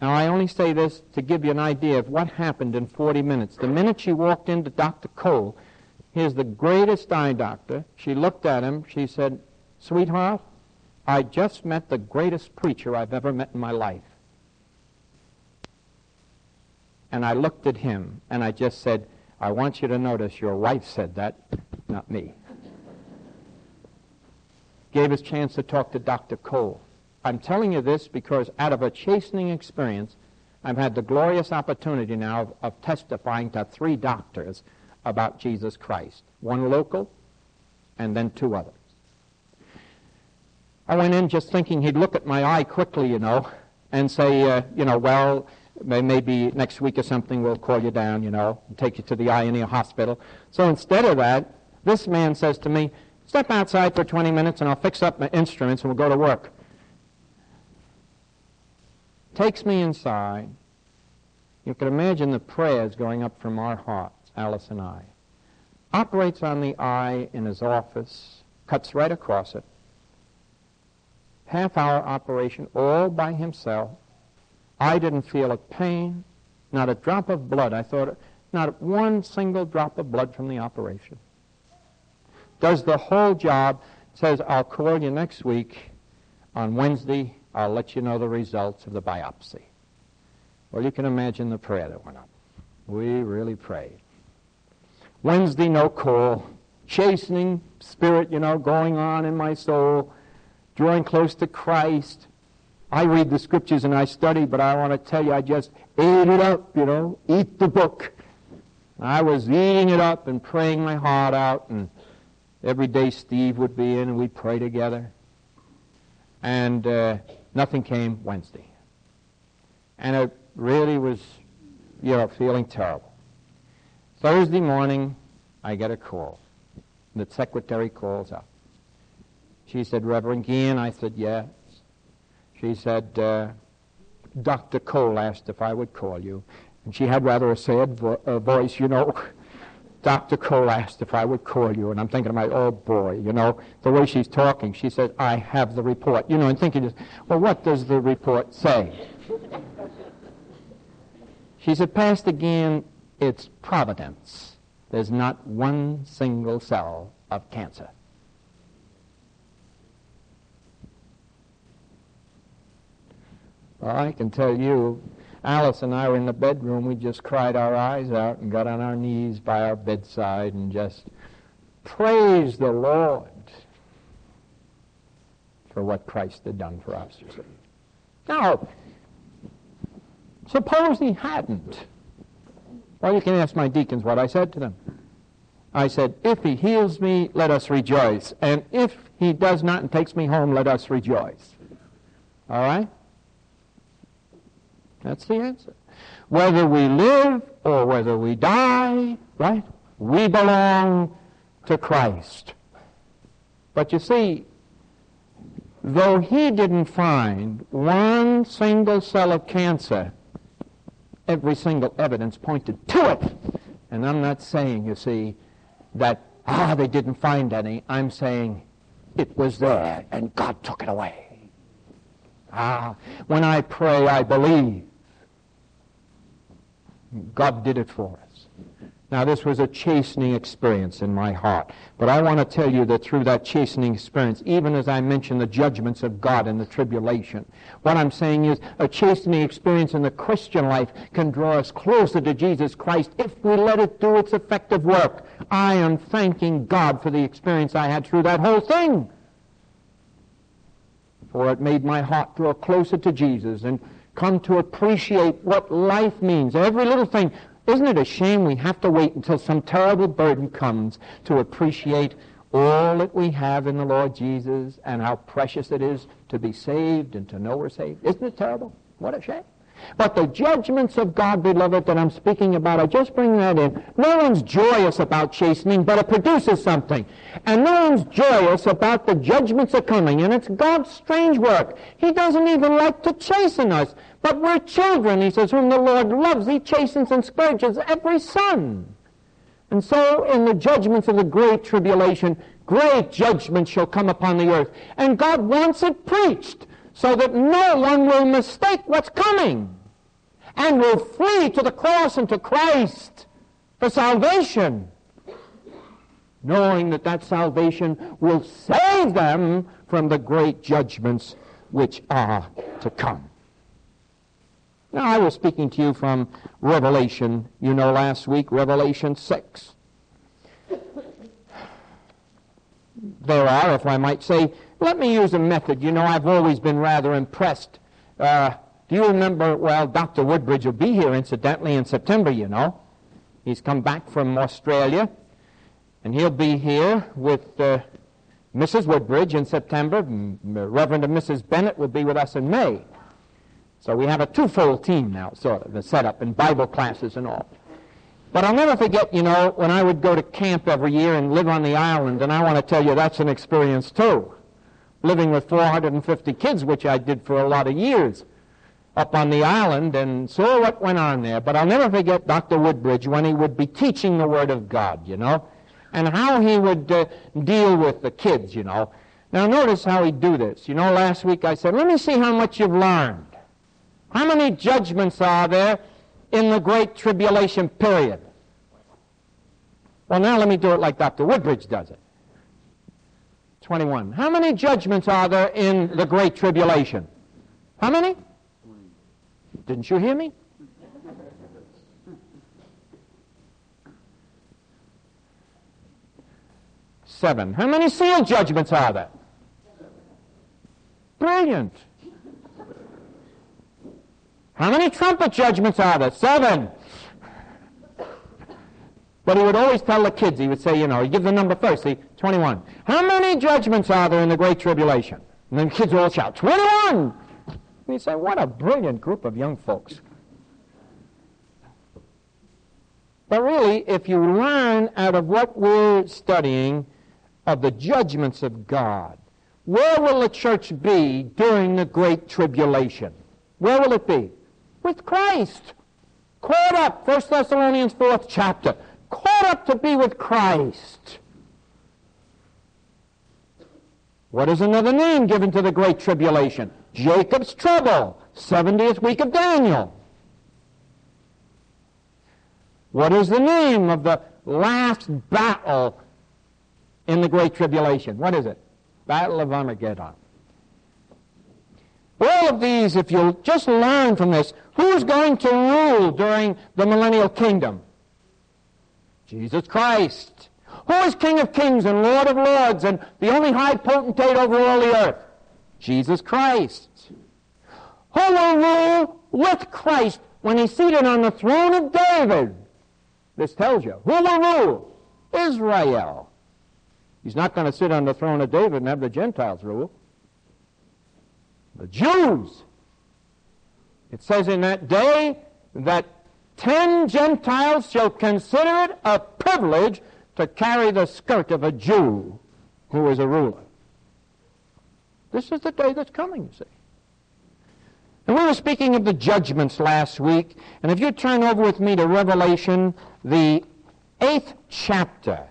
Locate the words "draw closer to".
252.36-253.12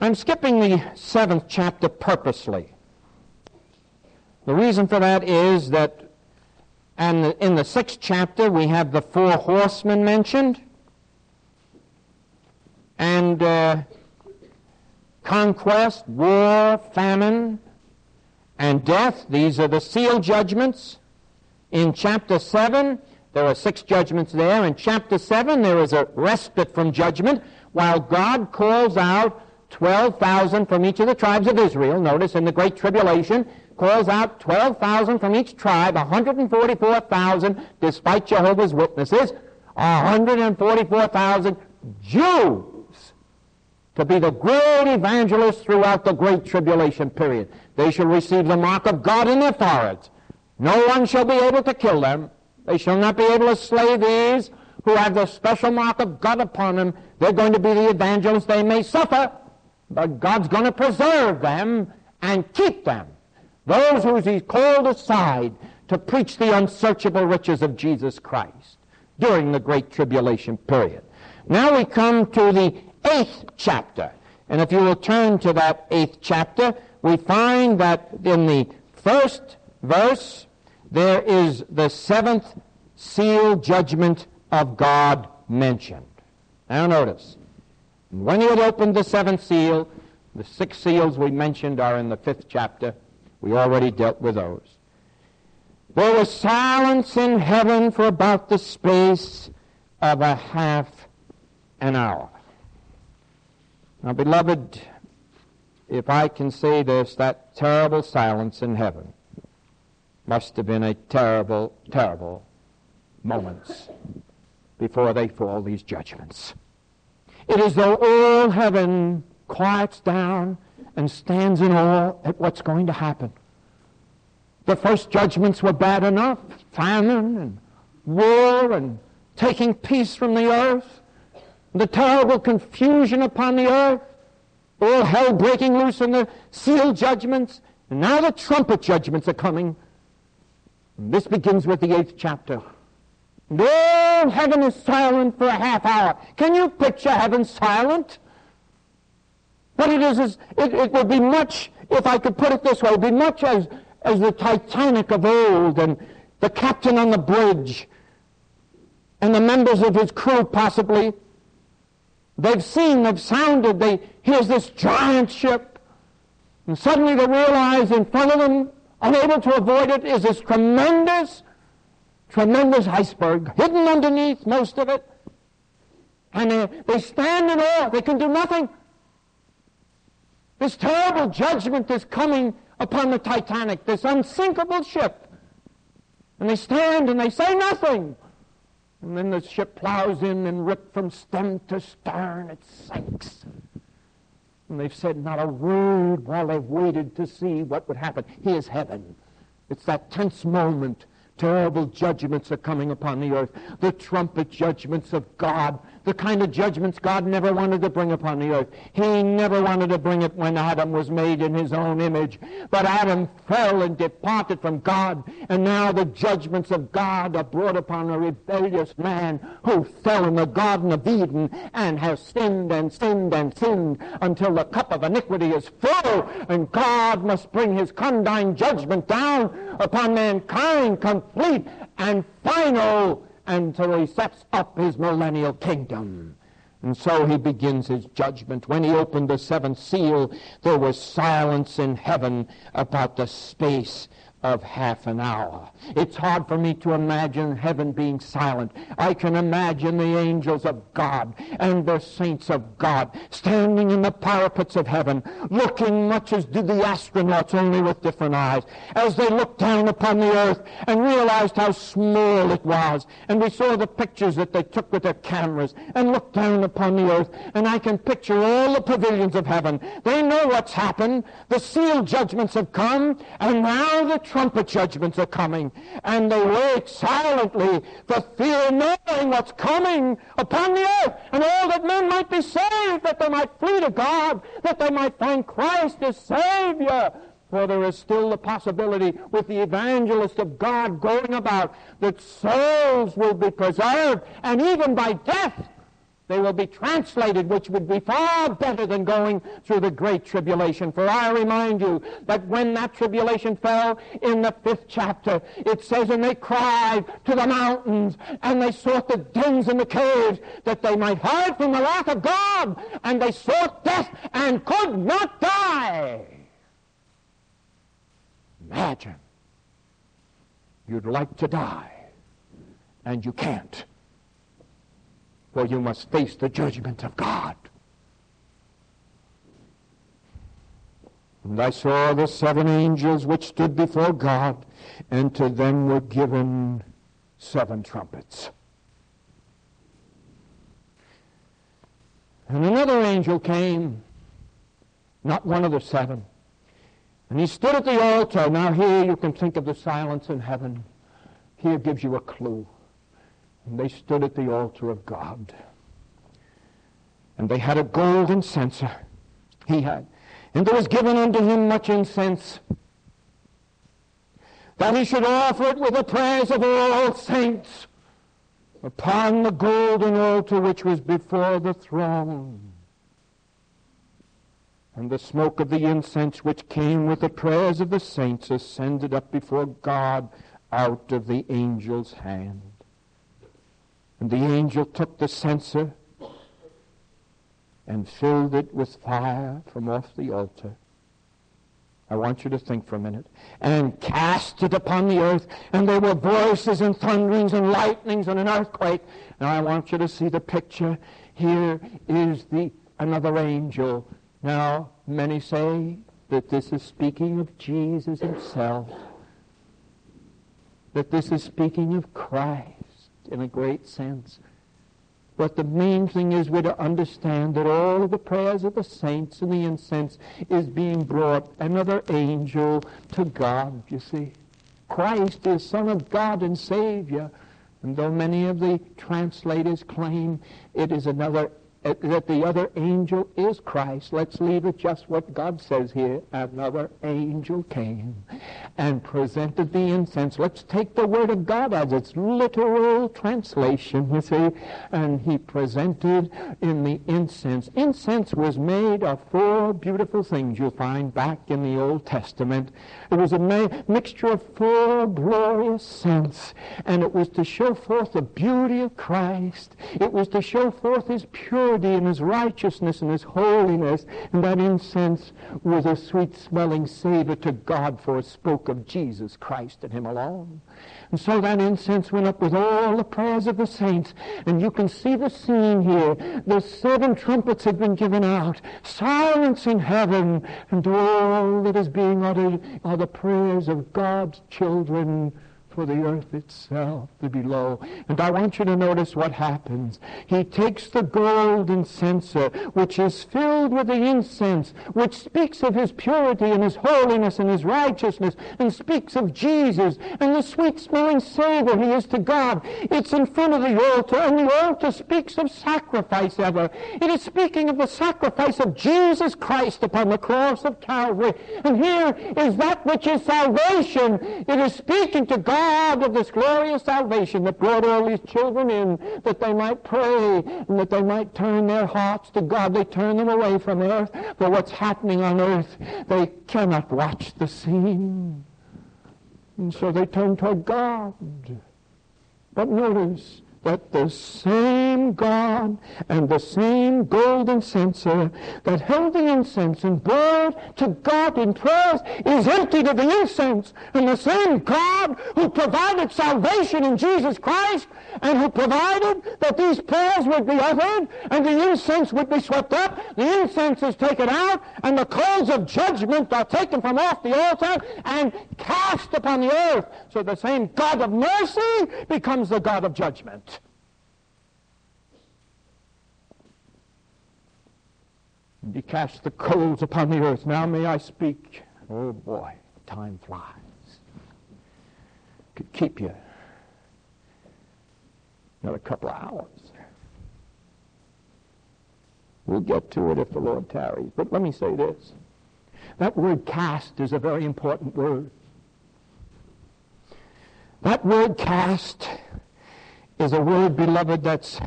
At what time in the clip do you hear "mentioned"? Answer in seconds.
10.04-10.60, 85.46-86.06, 91.30-91.80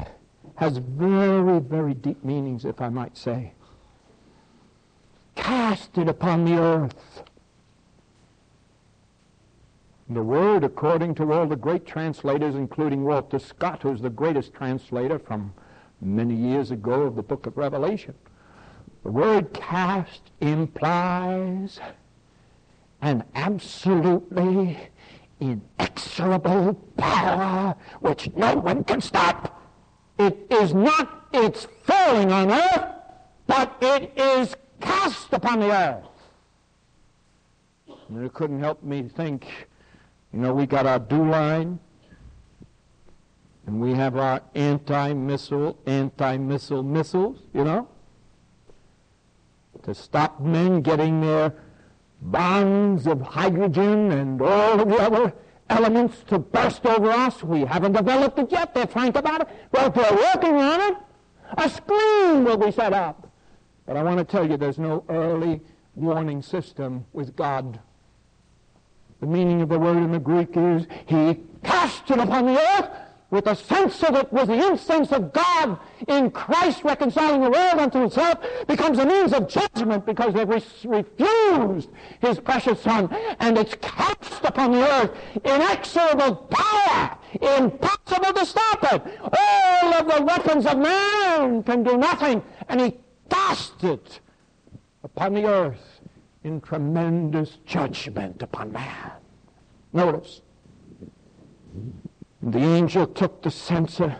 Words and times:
has 0.55 0.77
very, 0.77 1.59
very 1.59 1.95
deep 1.95 2.23
meanings, 2.23 2.65
if 2.65 2.81
I 2.81 2.89
might 2.89 3.17
say. 3.17 3.53
Cast 5.51 5.97
it 5.97 6.07
upon 6.07 6.45
the 6.45 6.57
earth. 6.57 7.23
The 10.09 10.23
word, 10.23 10.63
according 10.63 11.15
to 11.15 11.33
all 11.33 11.45
the 11.45 11.57
great 11.57 11.85
translators, 11.85 12.55
including 12.55 13.03
Walter 13.03 13.37
Scott, 13.37 13.83
who's 13.83 13.99
the 13.99 14.09
greatest 14.09 14.53
translator 14.53 15.19
from 15.19 15.53
many 15.99 16.35
years 16.35 16.71
ago 16.71 17.01
of 17.01 17.17
the 17.17 17.21
book 17.21 17.47
of 17.47 17.57
Revelation, 17.57 18.13
the 19.03 19.11
word 19.11 19.51
cast 19.51 20.31
implies 20.39 21.81
an 23.01 23.25
absolutely 23.35 24.79
inexorable 25.41 26.75
power 26.95 27.75
which 27.99 28.31
no 28.37 28.55
one 28.55 28.85
can 28.85 29.01
stop. 29.01 29.61
It 30.17 30.47
is 30.49 30.73
not 30.73 31.27
its 31.33 31.67
falling 31.83 32.31
on 32.31 32.51
earth, 32.53 32.85
but 33.47 33.75
it 33.81 34.13
is 34.15 34.55
cast 34.81 35.31
upon 35.31 35.59
the 35.59 35.71
earth. 35.71 36.05
And 38.09 38.25
it 38.25 38.33
couldn't 38.33 38.59
help 38.59 38.83
me 38.83 39.03
think, 39.03 39.47
you 40.33 40.39
know, 40.39 40.53
we 40.53 40.65
got 40.65 40.85
our 40.85 40.99
DEW 40.99 41.29
line, 41.29 41.79
and 43.65 43.79
we 43.79 43.93
have 43.93 44.17
our 44.17 44.41
anti-missile, 44.55 45.77
anti-missile 45.85 46.83
missiles, 46.83 47.39
you 47.53 47.63
know, 47.63 47.87
to 49.83 49.93
stop 49.93 50.41
men 50.41 50.81
getting 50.81 51.21
their 51.21 51.53
bombs 52.21 53.07
of 53.07 53.21
hydrogen 53.21 54.11
and 54.11 54.41
all 54.41 54.79
of 54.79 54.89
the 54.89 54.97
other 54.97 55.33
elements 55.69 56.23
to 56.27 56.37
burst 56.37 56.85
over 56.85 57.09
us. 57.09 57.41
We 57.43 57.61
haven't 57.61 57.93
developed 57.93 58.37
it 58.39 58.51
yet. 58.51 58.73
They're 58.73 58.87
frank 58.87 59.15
about 59.15 59.41
it. 59.41 59.47
But 59.71 59.95
they're 59.95 60.13
working 60.13 60.55
on 60.55 60.81
it. 60.81 60.97
A 61.57 61.69
screen 61.69 62.43
will 62.43 62.57
be 62.57 62.71
set 62.71 62.93
up. 62.93 63.30
But 63.91 63.97
I 63.97 64.03
want 64.03 64.19
to 64.19 64.23
tell 64.23 64.49
you 64.49 64.55
there's 64.55 64.79
no 64.79 65.03
early 65.09 65.59
warning 65.95 66.41
system 66.41 67.05
with 67.11 67.35
God. 67.35 67.77
The 69.19 69.27
meaning 69.27 69.61
of 69.61 69.67
the 69.67 69.79
word 69.79 69.97
in 69.97 70.13
the 70.13 70.19
Greek 70.19 70.55
is 70.55 70.87
he 71.07 71.41
cast 71.61 72.09
it 72.09 72.17
upon 72.17 72.45
the 72.45 72.57
earth 72.57 72.89
with 73.31 73.47
a 73.47 73.55
sense 73.57 74.01
of 74.03 74.15
it, 74.15 74.31
with 74.31 74.47
the 74.47 74.65
incense 74.65 75.11
of 75.11 75.33
God 75.33 75.77
in 76.07 76.31
Christ 76.31 76.85
reconciling 76.85 77.41
the 77.41 77.49
world 77.49 77.79
unto 77.81 77.99
himself, 77.99 78.37
becomes 78.65 78.97
a 78.97 79.05
means 79.05 79.33
of 79.33 79.49
judgment 79.49 80.05
because 80.05 80.33
they've 80.33 80.47
re- 80.47 80.63
refused 80.85 81.89
his 82.21 82.39
precious 82.39 82.79
Son, 82.81 83.09
and 83.41 83.57
it's 83.57 83.75
cast 83.81 84.45
upon 84.45 84.71
the 84.71 84.89
earth, 84.89 85.11
inexorable 85.43 86.47
power, 86.49 87.17
impossible 87.41 88.31
to 88.39 88.45
stop 88.45 88.93
it. 88.93 89.19
All 89.21 89.93
of 89.95 90.15
the 90.15 90.23
weapons 90.23 90.65
of 90.65 90.77
man 90.77 91.61
can 91.63 91.83
do 91.83 91.97
nothing, 91.97 92.41
and 92.69 92.79
he 92.79 92.93
it 93.83 94.19
upon 95.03 95.33
the 95.33 95.45
earth 95.45 96.01
in 96.43 96.61
tremendous 96.61 97.57
judgment 97.65 98.41
upon 98.41 98.71
man. 98.71 99.11
Notice, 99.93 100.41
the 102.41 102.59
angel 102.59 103.07
took 103.07 103.41
the 103.41 103.51
censer 103.51 104.15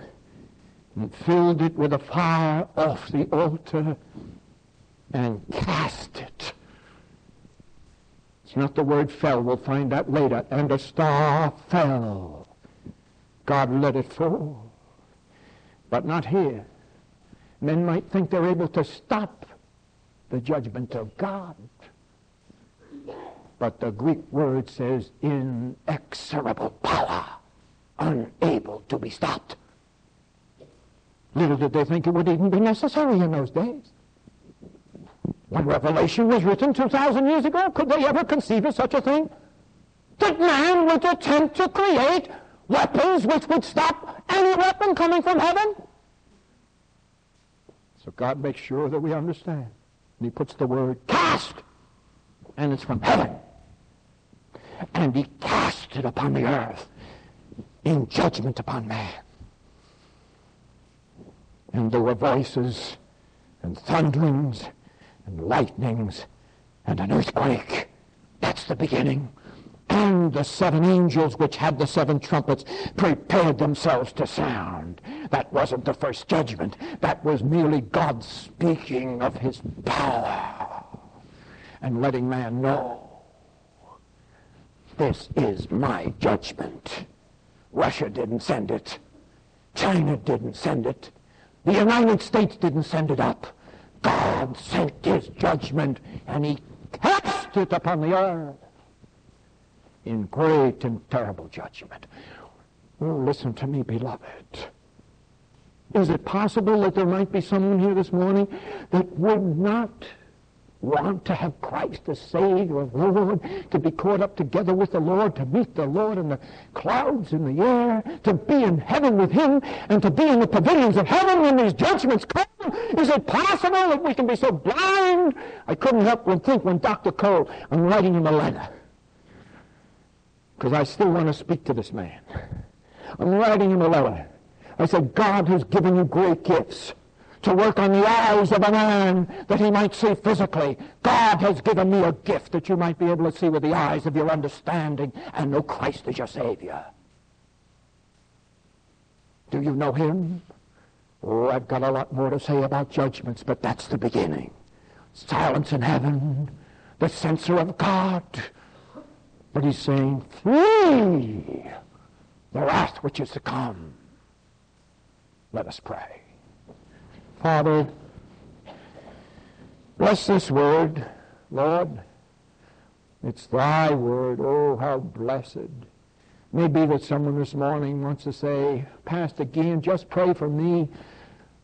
and 0.95 1.13
filled 1.13 1.61
it 1.61 1.75
with 1.75 1.93
a 1.93 1.99
fire 1.99 2.67
off 2.77 3.07
the 3.09 3.23
altar 3.25 3.95
and 5.13 5.43
cast 5.51 6.17
it. 6.17 6.53
It's 8.43 8.55
not 8.55 8.75
the 8.75 8.83
word 8.83 9.11
fell. 9.11 9.41
We'll 9.41 9.57
find 9.57 9.91
that 9.91 10.11
later. 10.11 10.45
And 10.51 10.71
a 10.71 10.77
star 10.77 11.53
fell. 11.69 12.47
God 13.45 13.71
let 13.71 13.95
it 13.95 14.11
fall. 14.11 14.71
But 15.89 16.05
not 16.05 16.25
here. 16.25 16.65
Men 17.61 17.85
might 17.85 18.09
think 18.11 18.31
they're 18.31 18.49
able 18.49 18.67
to 18.69 18.83
stop 18.83 19.45
the 20.29 20.39
judgment 20.39 20.95
of 20.95 21.15
God. 21.17 21.55
But 23.59 23.79
the 23.79 23.91
Greek 23.91 24.19
word 24.31 24.69
says 24.69 25.11
inexorable 25.21 26.71
power 26.81 27.25
unable 27.99 28.83
to 28.89 28.97
be 28.97 29.09
stopped. 29.09 29.55
Little 31.35 31.57
did 31.57 31.71
they 31.71 31.85
think 31.85 32.07
it 32.07 32.13
would 32.13 32.27
even 32.27 32.49
be 32.49 32.59
necessary 32.59 33.19
in 33.19 33.31
those 33.31 33.51
days. 33.51 33.91
When 35.49 35.65
Revelation 35.65 36.27
was 36.27 36.43
written 36.43 36.73
2,000 36.73 37.27
years 37.27 37.45
ago, 37.45 37.69
could 37.71 37.89
they 37.89 38.05
ever 38.05 38.23
conceive 38.23 38.65
of 38.65 38.73
such 38.73 38.93
a 38.93 39.01
thing? 39.01 39.29
That 40.19 40.39
man 40.39 40.87
would 40.87 41.05
attempt 41.05 41.55
to 41.57 41.69
create 41.69 42.29
weapons 42.67 43.27
which 43.27 43.47
would 43.47 43.63
stop 43.63 44.23
any 44.29 44.55
weapon 44.55 44.95
coming 44.95 45.21
from 45.21 45.39
heaven? 45.39 45.75
So 48.03 48.11
God 48.15 48.41
makes 48.41 48.59
sure 48.59 48.89
that 48.89 48.99
we 48.99 49.13
understand. 49.13 49.67
And 50.19 50.25
he 50.25 50.29
puts 50.29 50.53
the 50.53 50.67
word 50.67 50.99
cast, 51.07 51.55
and 52.57 52.73
it's 52.73 52.83
from 52.83 53.01
heaven. 53.01 53.35
And 54.93 55.15
he 55.15 55.25
cast 55.39 55.95
it 55.95 56.05
upon 56.05 56.33
the 56.33 56.45
earth 56.45 56.87
in 57.83 58.07
judgment 58.07 58.59
upon 58.59 58.87
man. 58.87 59.13
And 61.73 61.91
there 61.91 62.01
were 62.01 62.15
voices 62.15 62.97
and 63.61 63.77
thunderings 63.77 64.63
and 65.25 65.41
lightnings 65.41 66.25
and 66.85 66.99
an 66.99 67.11
earthquake. 67.11 67.87
That's 68.39 68.65
the 68.65 68.75
beginning. 68.75 69.29
And 69.91 70.31
the 70.31 70.43
seven 70.43 70.85
angels 70.85 71.37
which 71.37 71.57
had 71.57 71.77
the 71.77 71.85
seven 71.85 72.17
trumpets 72.17 72.63
prepared 72.95 73.57
themselves 73.57 74.13
to 74.13 74.25
sound. 74.25 75.01
That 75.31 75.51
wasn't 75.51 75.83
the 75.83 75.93
first 75.93 76.29
judgment. 76.29 76.77
That 77.01 77.21
was 77.25 77.43
merely 77.43 77.81
God 77.81 78.23
speaking 78.23 79.21
of 79.21 79.35
his 79.35 79.61
power 79.83 80.85
and 81.81 82.01
letting 82.01 82.29
man 82.29 82.61
know 82.61 83.09
this 84.97 85.27
is 85.35 85.69
my 85.69 86.13
judgment. 86.19 87.05
Russia 87.73 88.09
didn't 88.09 88.43
send 88.43 88.71
it. 88.71 88.97
China 89.75 90.15
didn't 90.15 90.55
send 90.55 90.85
it. 90.85 91.11
The 91.65 91.73
United 91.73 92.21
States 92.21 92.55
didn't 92.55 92.83
send 92.83 93.11
it 93.11 93.19
up. 93.19 93.47
God 94.03 94.55
sent 94.57 94.93
his 95.03 95.27
judgment 95.29 95.99
and 96.27 96.45
he 96.45 96.59
cast 96.93 97.57
it 97.57 97.73
upon 97.73 97.99
the 97.99 98.17
earth 98.17 98.55
in 100.05 100.23
great 100.27 100.83
and 100.83 101.09
terrible 101.09 101.47
judgment. 101.47 102.07
Oh, 102.99 103.15
listen 103.15 103.53
to 103.55 103.67
me, 103.67 103.83
beloved. 103.83 104.67
Is 105.93 106.09
it 106.09 106.23
possible 106.23 106.81
that 106.81 106.95
there 106.95 107.05
might 107.05 107.31
be 107.31 107.41
someone 107.41 107.79
here 107.79 107.93
this 107.93 108.13
morning 108.13 108.47
that 108.91 109.07
would 109.17 109.57
not 109.57 110.05
want 110.81 111.23
to 111.25 111.35
have 111.35 111.59
Christ 111.61 112.01
as 112.07 112.19
Savior 112.19 112.85
Lord, 112.85 113.39
to 113.69 113.79
be 113.79 113.91
caught 113.91 114.21
up 114.21 114.35
together 114.35 114.73
with 114.73 114.91
the 114.91 114.99
Lord, 114.99 115.35
to 115.35 115.45
meet 115.45 115.75
the 115.75 115.85
Lord 115.85 116.17
in 116.17 116.29
the 116.29 116.39
clouds 116.73 117.33
in 117.33 117.55
the 117.55 117.63
air, 117.63 118.03
to 118.23 118.33
be 118.33 118.63
in 118.63 118.79
heaven 118.79 119.17
with 119.17 119.31
Him, 119.31 119.61
and 119.89 120.01
to 120.01 120.09
be 120.09 120.27
in 120.27 120.39
the 120.39 120.47
pavilions 120.47 120.97
of 120.97 121.07
heaven 121.07 121.41
when 121.41 121.57
these 121.57 121.73
judgments 121.73 122.25
come? 122.25 122.45
Is 122.97 123.09
it 123.09 123.27
possible 123.27 123.89
that 123.89 124.03
we 124.03 124.13
can 124.13 124.27
be 124.27 124.35
so 124.35 124.51
blind? 124.51 125.35
I 125.67 125.75
couldn't 125.75 126.01
help 126.01 126.25
but 126.25 126.43
think 126.43 126.65
when 126.65 126.79
Dr. 126.79 127.11
Cole, 127.11 127.49
I'm 127.69 127.81
writing 127.81 128.15
him 128.15 128.25
a 128.25 128.31
letter, 128.31 128.67
because 130.61 130.73
I 130.73 130.83
still 130.83 131.11
want 131.11 131.25
to 131.25 131.33
speak 131.33 131.63
to 131.63 131.73
this 131.73 131.91
man. 131.91 132.19
I'm 133.17 133.31
writing 133.31 133.71
him 133.71 133.81
a 133.81 133.87
letter. 133.87 134.27
I 134.77 134.85
said, 134.85 135.15
God 135.15 135.47
has 135.47 135.63
given 135.63 135.95
you 135.95 136.03
great 136.03 136.43
gifts 136.43 136.93
to 137.41 137.55
work 137.55 137.79
on 137.79 137.91
the 137.91 138.07
eyes 138.07 138.51
of 138.51 138.61
a 138.63 138.71
man 138.71 139.45
that 139.47 139.59
he 139.59 139.71
might 139.71 139.95
see 139.95 140.13
physically. 140.13 140.77
God 141.01 141.41
has 141.41 141.61
given 141.61 141.89
me 141.89 142.03
a 142.03 142.11
gift 142.11 142.51
that 142.51 142.69
you 142.69 142.77
might 142.77 142.99
be 142.99 143.07
able 143.07 143.31
to 143.31 143.35
see 143.35 143.49
with 143.49 143.63
the 143.63 143.73
eyes 143.73 144.05
of 144.05 144.15
your 144.15 144.29
understanding 144.29 145.11
and 145.33 145.49
know 145.49 145.63
Christ 145.63 146.07
as 146.07 146.19
your 146.19 146.27
Savior. 146.27 146.85
Do 149.49 149.63
you 149.63 149.73
know 149.73 149.93
him? 149.93 150.43
Oh, 151.23 151.49
I've 151.49 151.67
got 151.67 151.81
a 151.81 151.89
lot 151.89 152.13
more 152.13 152.29
to 152.29 152.39
say 152.39 152.61
about 152.61 152.91
judgments, 152.91 153.41
but 153.41 153.63
that's 153.63 153.87
the 153.87 153.97
beginning. 153.97 154.53
Silence 155.13 155.73
in 155.73 155.81
heaven, 155.81 156.51
the 156.99 157.09
censer 157.09 157.57
of 157.57 157.79
God. 157.79 158.23
But 159.53 159.63
he's 159.65 159.77
saying, 159.77 160.21
flee 160.41 161.65
the 162.53 162.59
wrath 162.59 162.97
which 162.97 163.19
is 163.19 163.31
to 163.31 163.39
come. 163.39 163.93
Let 165.53 165.67
us 165.67 165.79
pray. 165.79 166.21
Father, 167.41 167.87
bless 169.97 170.27
this 170.27 170.49
word, 170.51 171.05
Lord. 171.49 172.01
It's 173.23 173.47
thy 173.47 173.93
word. 173.93 174.39
Oh, 174.39 174.77
how 174.77 174.99
blessed. 174.99 175.69
Maybe 176.53 176.85
that 176.85 177.03
someone 177.03 177.37
this 177.37 177.53
morning 177.53 178.01
wants 178.01 178.23
to 178.25 178.33
say, 178.33 178.85
Pastor 179.05 179.45
Gian, 179.45 179.81
just 179.81 180.09
pray 180.09 180.33
for 180.33 180.49
me. 180.49 180.89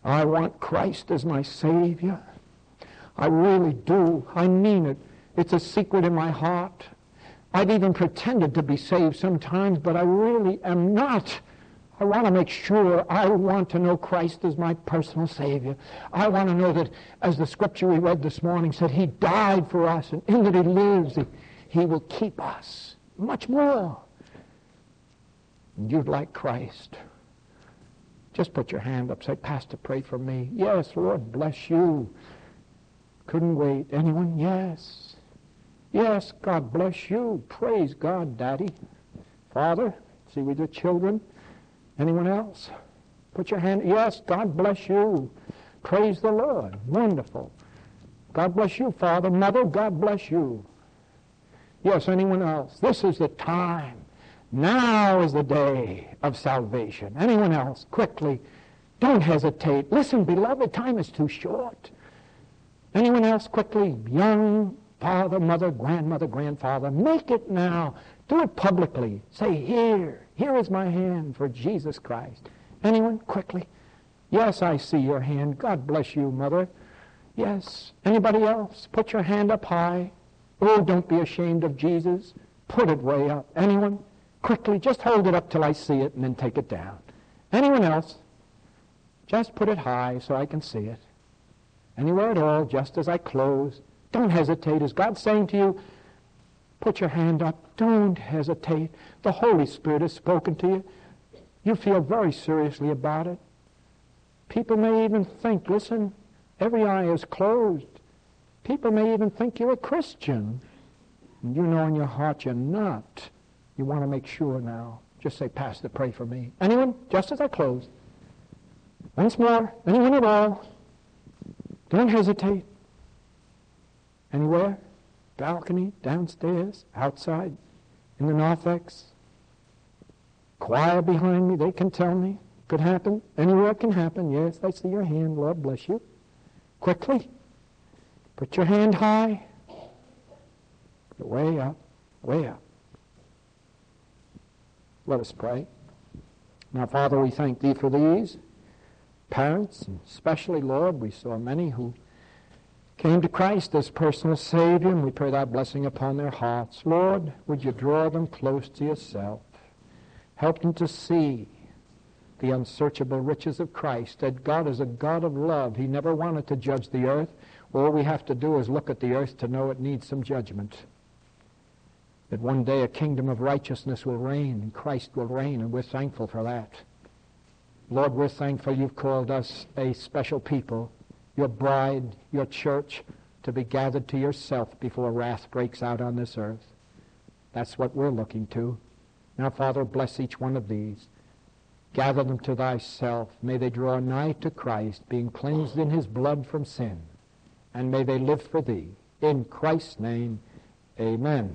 I 0.04 0.24
want 0.26 0.60
Christ 0.60 1.12
as 1.12 1.26
my 1.26 1.42
Savior. 1.42 2.22
I 3.18 3.28
really 3.28 3.74
do. 3.74 4.28
I 4.36 4.48
mean 4.48 4.86
it. 4.86 4.98
It's 5.36 5.54
a 5.54 5.60
secret 5.60 6.06
in 6.06 6.14
my 6.14 6.32
heart. 6.32 6.86
I've 7.58 7.72
even 7.72 7.92
pretended 7.92 8.54
to 8.54 8.62
be 8.62 8.78
saved 8.78 9.16
sometimes, 9.16 9.80
but 9.80 9.98
I 9.98 10.04
really 10.04 10.60
am 10.64 10.94
not. 10.94 11.42
I 12.00 12.04
want 12.04 12.26
to 12.26 12.32
make 12.32 12.50
sure 12.50 13.04
I 13.12 13.26
want 13.30 13.72
to 13.72 13.80
know 13.80 13.98
Christ 13.98 14.46
as 14.46 14.60
my 14.60 14.76
personal 14.76 15.26
Savior. 15.26 15.76
I 16.14 16.28
want 16.28 16.50
to 16.50 16.54
know 16.54 16.72
that, 16.74 16.92
as 17.24 17.36
the 17.36 17.48
scripture 17.48 17.88
we 17.88 17.98
read 17.98 18.22
this 18.22 18.44
morning 18.44 18.72
said, 18.72 18.92
He 18.92 19.08
died 19.08 19.72
for 19.72 19.88
us, 19.88 20.12
and 20.12 20.22
in 20.28 20.44
that 20.44 20.54
He 20.54 20.62
lives, 20.62 21.16
He, 21.16 21.26
he 21.70 21.86
will 21.88 22.02
keep 22.02 22.40
us 22.40 22.96
much 23.18 23.50
more. 23.50 24.00
You'd 25.88 26.08
like 26.08 26.34
Christ. 26.34 26.98
Just 28.34 28.54
put 28.54 28.72
your 28.72 28.82
hand 28.82 29.10
up. 29.10 29.24
Say, 29.24 29.36
Pastor, 29.36 29.78
pray 29.78 30.04
for 30.04 30.20
me. 30.20 30.52
Yes, 30.54 30.92
Lord, 30.96 31.32
bless 31.32 31.72
you. 31.72 32.08
Couldn't 33.26 33.56
wait. 33.56 33.88
Anyone? 33.92 34.38
Yes. 34.38 35.07
Yes, 35.92 36.34
God 36.42 36.72
bless 36.72 37.10
you. 37.10 37.44
Praise 37.50 37.94
God, 37.94 38.38
Daddy. 38.38 38.70
Father, 39.54 39.94
see 40.34 40.42
with 40.42 40.60
your 40.60 40.68
children. 40.68 41.22
Anyone 42.00 42.28
else? 42.28 42.70
Put 43.34 43.52
your 43.52 43.60
hand. 43.60 43.84
Yes, 43.86 44.22
God 44.26 44.56
bless 44.56 44.88
you. 44.88 45.32
Praise 45.84 46.22
the 46.22 46.32
Lord. 46.32 46.78
Wonderful. 46.88 47.52
God 48.34 48.56
bless 48.56 48.78
you, 48.78 48.94
Father. 49.00 49.32
Mother, 49.32 49.64
God 49.64 50.00
bless 50.00 50.30
you. 50.30 50.66
Yes, 51.84 52.08
anyone 52.08 52.42
else? 52.42 52.80
This 52.80 53.04
is 53.04 53.18
the 53.18 53.30
time. 53.30 53.98
Now 54.52 55.22
is 55.22 55.34
the 55.34 55.44
day 55.44 56.16
of 56.24 56.38
salvation. 56.38 57.16
Anyone 57.18 57.54
else? 57.54 57.86
Quickly. 57.92 58.40
Don't 59.00 59.22
hesitate. 59.22 59.92
Listen, 59.92 60.24
beloved, 60.24 60.74
time 60.74 60.98
is 60.98 61.10
too 61.10 61.28
short. 61.28 61.92
Anyone 62.96 63.24
else? 63.24 63.48
Quickly. 63.48 63.96
Young, 64.10 64.76
father, 65.00 65.40
mother, 65.40 65.72
grandmother, 65.72 66.28
grandfather. 66.28 66.92
Make 66.92 67.32
it 67.32 67.50
now. 67.50 67.96
Do 68.28 68.42
it 68.42 68.56
publicly. 68.56 69.22
Say, 69.32 69.56
here, 69.56 70.26
here 70.36 70.56
is 70.58 70.70
my 70.70 70.86
hand 70.90 71.38
for 71.38 71.48
Jesus 71.48 72.00
Christ. 72.00 72.50
Anyone? 72.84 73.20
Quickly. 73.20 73.68
Yes, 74.30 74.62
I 74.62 74.78
see 74.78 74.98
your 74.98 75.20
hand. 75.20 75.58
God 75.58 75.88
bless 75.88 76.16
you, 76.16 76.32
mother. 76.32 76.68
Yes. 77.36 77.94
Anybody 78.04 78.44
else? 78.44 78.88
Put 78.92 79.14
your 79.14 79.24
hand 79.24 79.52
up 79.52 79.64
high. 79.66 80.12
Oh, 80.62 80.82
don't 80.82 81.08
be 81.08 81.20
ashamed 81.20 81.64
of 81.64 81.78
Jesus. 81.78 82.34
Put 82.68 82.90
it 82.90 83.02
way 83.02 83.30
up. 83.30 83.48
Anyone? 83.56 84.00
Quickly, 84.42 84.80
just 84.80 85.02
hold 85.02 85.28
it 85.28 85.36
up 85.36 85.50
till 85.50 85.64
I 85.64 85.72
see 85.72 86.00
it 86.00 86.14
and 86.16 86.24
then 86.24 86.36
take 86.36 86.58
it 86.58 86.68
down. 86.68 86.98
Anyone 87.52 87.84
else? 87.84 88.18
Just 89.28 89.56
put 89.56 89.70
it 89.70 89.78
high 89.78 90.20
so 90.20 90.36
I 90.36 90.46
can 90.46 90.62
see 90.62 90.86
it. 90.86 91.00
Anywhere 91.98 92.32
at 92.32 92.38
all, 92.38 92.66
just 92.66 92.98
as 92.98 93.08
I 93.08 93.18
close. 93.18 93.82
Don't 94.18 94.32
hesitate. 94.32 94.82
Is 94.82 94.94
God 94.94 95.16
saying 95.16 95.46
to 95.48 95.58
you, 95.58 95.80
put 96.80 97.00
your 97.00 97.10
hand 97.10 97.44
up? 97.44 97.78
Don't 97.78 98.18
hesitate. 98.18 98.90
The 99.22 99.32
Holy 99.32 99.68
Spirit 99.68 100.02
has 100.02 100.12
spoken 100.12 100.56
to 100.56 100.68
you. 100.68 100.84
You 101.64 101.76
feel 101.76 102.02
very 102.02 102.32
seriously 102.34 102.90
about 102.90 103.28
it. 103.28 103.38
People 104.50 104.76
may 104.76 105.06
even 105.06 105.24
think, 105.24 105.70
listen, 105.70 106.12
every 106.60 106.84
eye 106.84 107.08
is 107.14 107.26
closed. 107.26 107.86
People 108.64 108.90
may 108.90 109.14
even 109.14 109.30
think 109.30 109.60
you're 109.60 109.74
a 109.74 109.78
Christian. 109.78 110.62
And 111.44 111.56
you 111.56 111.62
know 111.62 111.86
in 111.86 111.94
your 111.94 112.08
heart 112.08 112.44
you're 112.44 112.56
not. 112.56 113.30
You 113.78 113.86
want 113.86 114.02
to 114.02 114.08
make 114.08 114.26
sure 114.26 114.60
now. 114.60 115.00
Just 115.20 115.38
say, 115.38 115.48
Pastor, 115.48 115.90
pray 115.90 116.10
for 116.10 116.26
me. 116.26 116.52
Anyone? 116.60 116.96
Just 117.12 117.32
as 117.32 117.40
I 117.40 117.50
close. 117.50 117.88
Once 119.16 119.38
more. 119.38 119.72
Anyone 119.86 120.16
at 120.16 120.24
all? 120.24 120.66
Don't 121.90 122.10
hesitate. 122.10 122.66
Anywhere? 124.34 124.78
Balcony, 125.38 125.94
downstairs, 126.02 126.86
outside, 126.96 127.56
in 128.20 128.26
the 128.26 128.34
narthex. 128.34 129.14
Choir 130.60 131.02
behind 131.02 131.48
me, 131.48 131.56
they 131.56 131.72
can 131.72 131.92
tell 131.92 132.16
me. 132.16 132.40
Could 132.68 132.80
happen. 132.82 133.22
Anywhere 133.38 133.74
can 133.74 133.92
happen. 133.92 134.32
Yes, 134.32 134.60
I 134.62 134.72
see 134.72 134.90
your 134.90 135.04
hand. 135.04 135.38
Lord 135.38 135.62
bless 135.62 135.88
you. 135.88 136.02
Quickly. 136.80 137.30
Put 138.36 138.58
your 138.58 138.66
hand 138.66 138.96
high. 138.96 139.44
Way 141.18 141.60
up, 141.60 141.78
way 142.22 142.48
up. 142.48 142.62
Let 145.06 145.20
us 145.20 145.32
pray. 145.32 145.66
Now, 146.74 146.86
Father, 146.86 147.20
we 147.20 147.32
thank 147.32 147.62
Thee 147.62 147.74
for 147.74 147.90
these 147.90 148.38
parents, 149.30 149.84
and 149.84 150.00
especially, 150.06 150.62
Lord, 150.62 151.00
we 151.00 151.10
saw 151.10 151.38
many 151.38 151.70
who 151.70 151.94
came 152.98 153.22
to 153.22 153.30
Christ 153.30 153.76
as 153.76 153.90
personal 153.90 154.36
Savior, 154.36 154.90
and 154.90 155.04
we 155.04 155.12
pray 155.12 155.30
Thy 155.30 155.46
blessing 155.46 155.86
upon 155.86 156.18
their 156.18 156.32
hearts. 156.32 156.82
Lord, 156.84 157.32
would 157.46 157.64
You 157.64 157.72
draw 157.72 158.10
them 158.10 158.28
close 158.28 158.70
to 158.70 158.86
Yourself? 158.86 159.42
Help 160.36 160.60
them 160.62 160.74
to 160.76 160.88
see 160.88 161.48
the 162.40 162.52
unsearchable 162.52 163.20
riches 163.20 163.60
of 163.60 163.74
Christ, 163.74 164.20
that 164.20 164.44
God 164.44 164.68
is 164.68 164.80
a 164.80 164.86
God 164.86 165.24
of 165.24 165.36
love. 165.36 165.76
He 165.76 165.88
never 165.88 166.14
wanted 166.14 166.48
to 166.48 166.56
judge 166.56 166.90
the 166.90 167.06
earth. 167.06 167.34
All 167.74 167.90
we 167.90 168.04
have 168.04 168.26
to 168.26 168.36
do 168.36 168.58
is 168.60 168.70
look 168.70 168.90
at 168.90 169.00
the 169.00 169.14
earth 169.14 169.38
to 169.38 169.48
know 169.48 169.72
it 169.72 169.80
needs 169.80 170.08
some 170.08 170.24
judgment. 170.24 170.76
That 172.30 172.40
one 172.40 172.64
day 172.64 172.82
a 172.82 172.88
kingdom 172.88 173.30
of 173.30 173.42
righteousness 173.42 174.06
will 174.06 174.18
reign 174.18 174.62
and 174.62 174.74
Christ 174.74 175.12
will 175.16 175.26
reign, 175.26 175.62
and 175.62 175.72
we're 175.72 175.82
thankful 175.82 176.28
for 176.28 176.44
that. 176.44 176.72
Lord, 177.90 178.14
we're 178.14 178.28
thankful 178.28 178.76
you've 178.76 178.96
called 178.96 179.32
us 179.32 179.66
a 179.78 179.94
special 179.94 180.40
people, 180.40 180.92
your 181.38 181.48
bride, 181.48 182.18
your 182.34 182.46
church, 182.46 183.04
to 183.44 183.54
be 183.54 183.64
gathered 183.64 184.10
to 184.10 184.18
yourself 184.18 184.78
before 184.82 185.14
wrath 185.14 185.50
breaks 185.50 185.82
out 185.82 186.02
on 186.02 186.18
this 186.18 186.38
earth. 186.38 186.74
That's 187.54 187.78
what 187.78 187.96
we're 187.96 188.10
looking 188.10 188.48
to. 188.48 188.78
Now, 189.38 189.50
Father, 189.50 189.86
bless 189.86 190.20
each 190.20 190.40
one 190.40 190.58
of 190.58 190.68
these. 190.68 191.08
Gather 191.94 192.26
them 192.26 192.40
to 192.40 192.56
thyself. 192.56 193.30
May 193.42 193.58
they 193.58 193.70
draw 193.70 194.00
nigh 194.00 194.34
to 194.42 194.52
Christ, 194.52 195.08
being 195.08 195.30
cleansed 195.30 195.78
in 195.78 195.92
his 195.92 196.08
blood 196.08 196.46
from 196.46 196.66
sin 196.66 197.04
and 197.78 197.92
may 197.92 198.04
they 198.04 198.18
live 198.18 198.42
for 198.42 198.60
thee. 198.60 198.88
In 199.22 199.46
Christ's 199.46 200.00
name, 200.00 200.40
amen. 201.00 201.46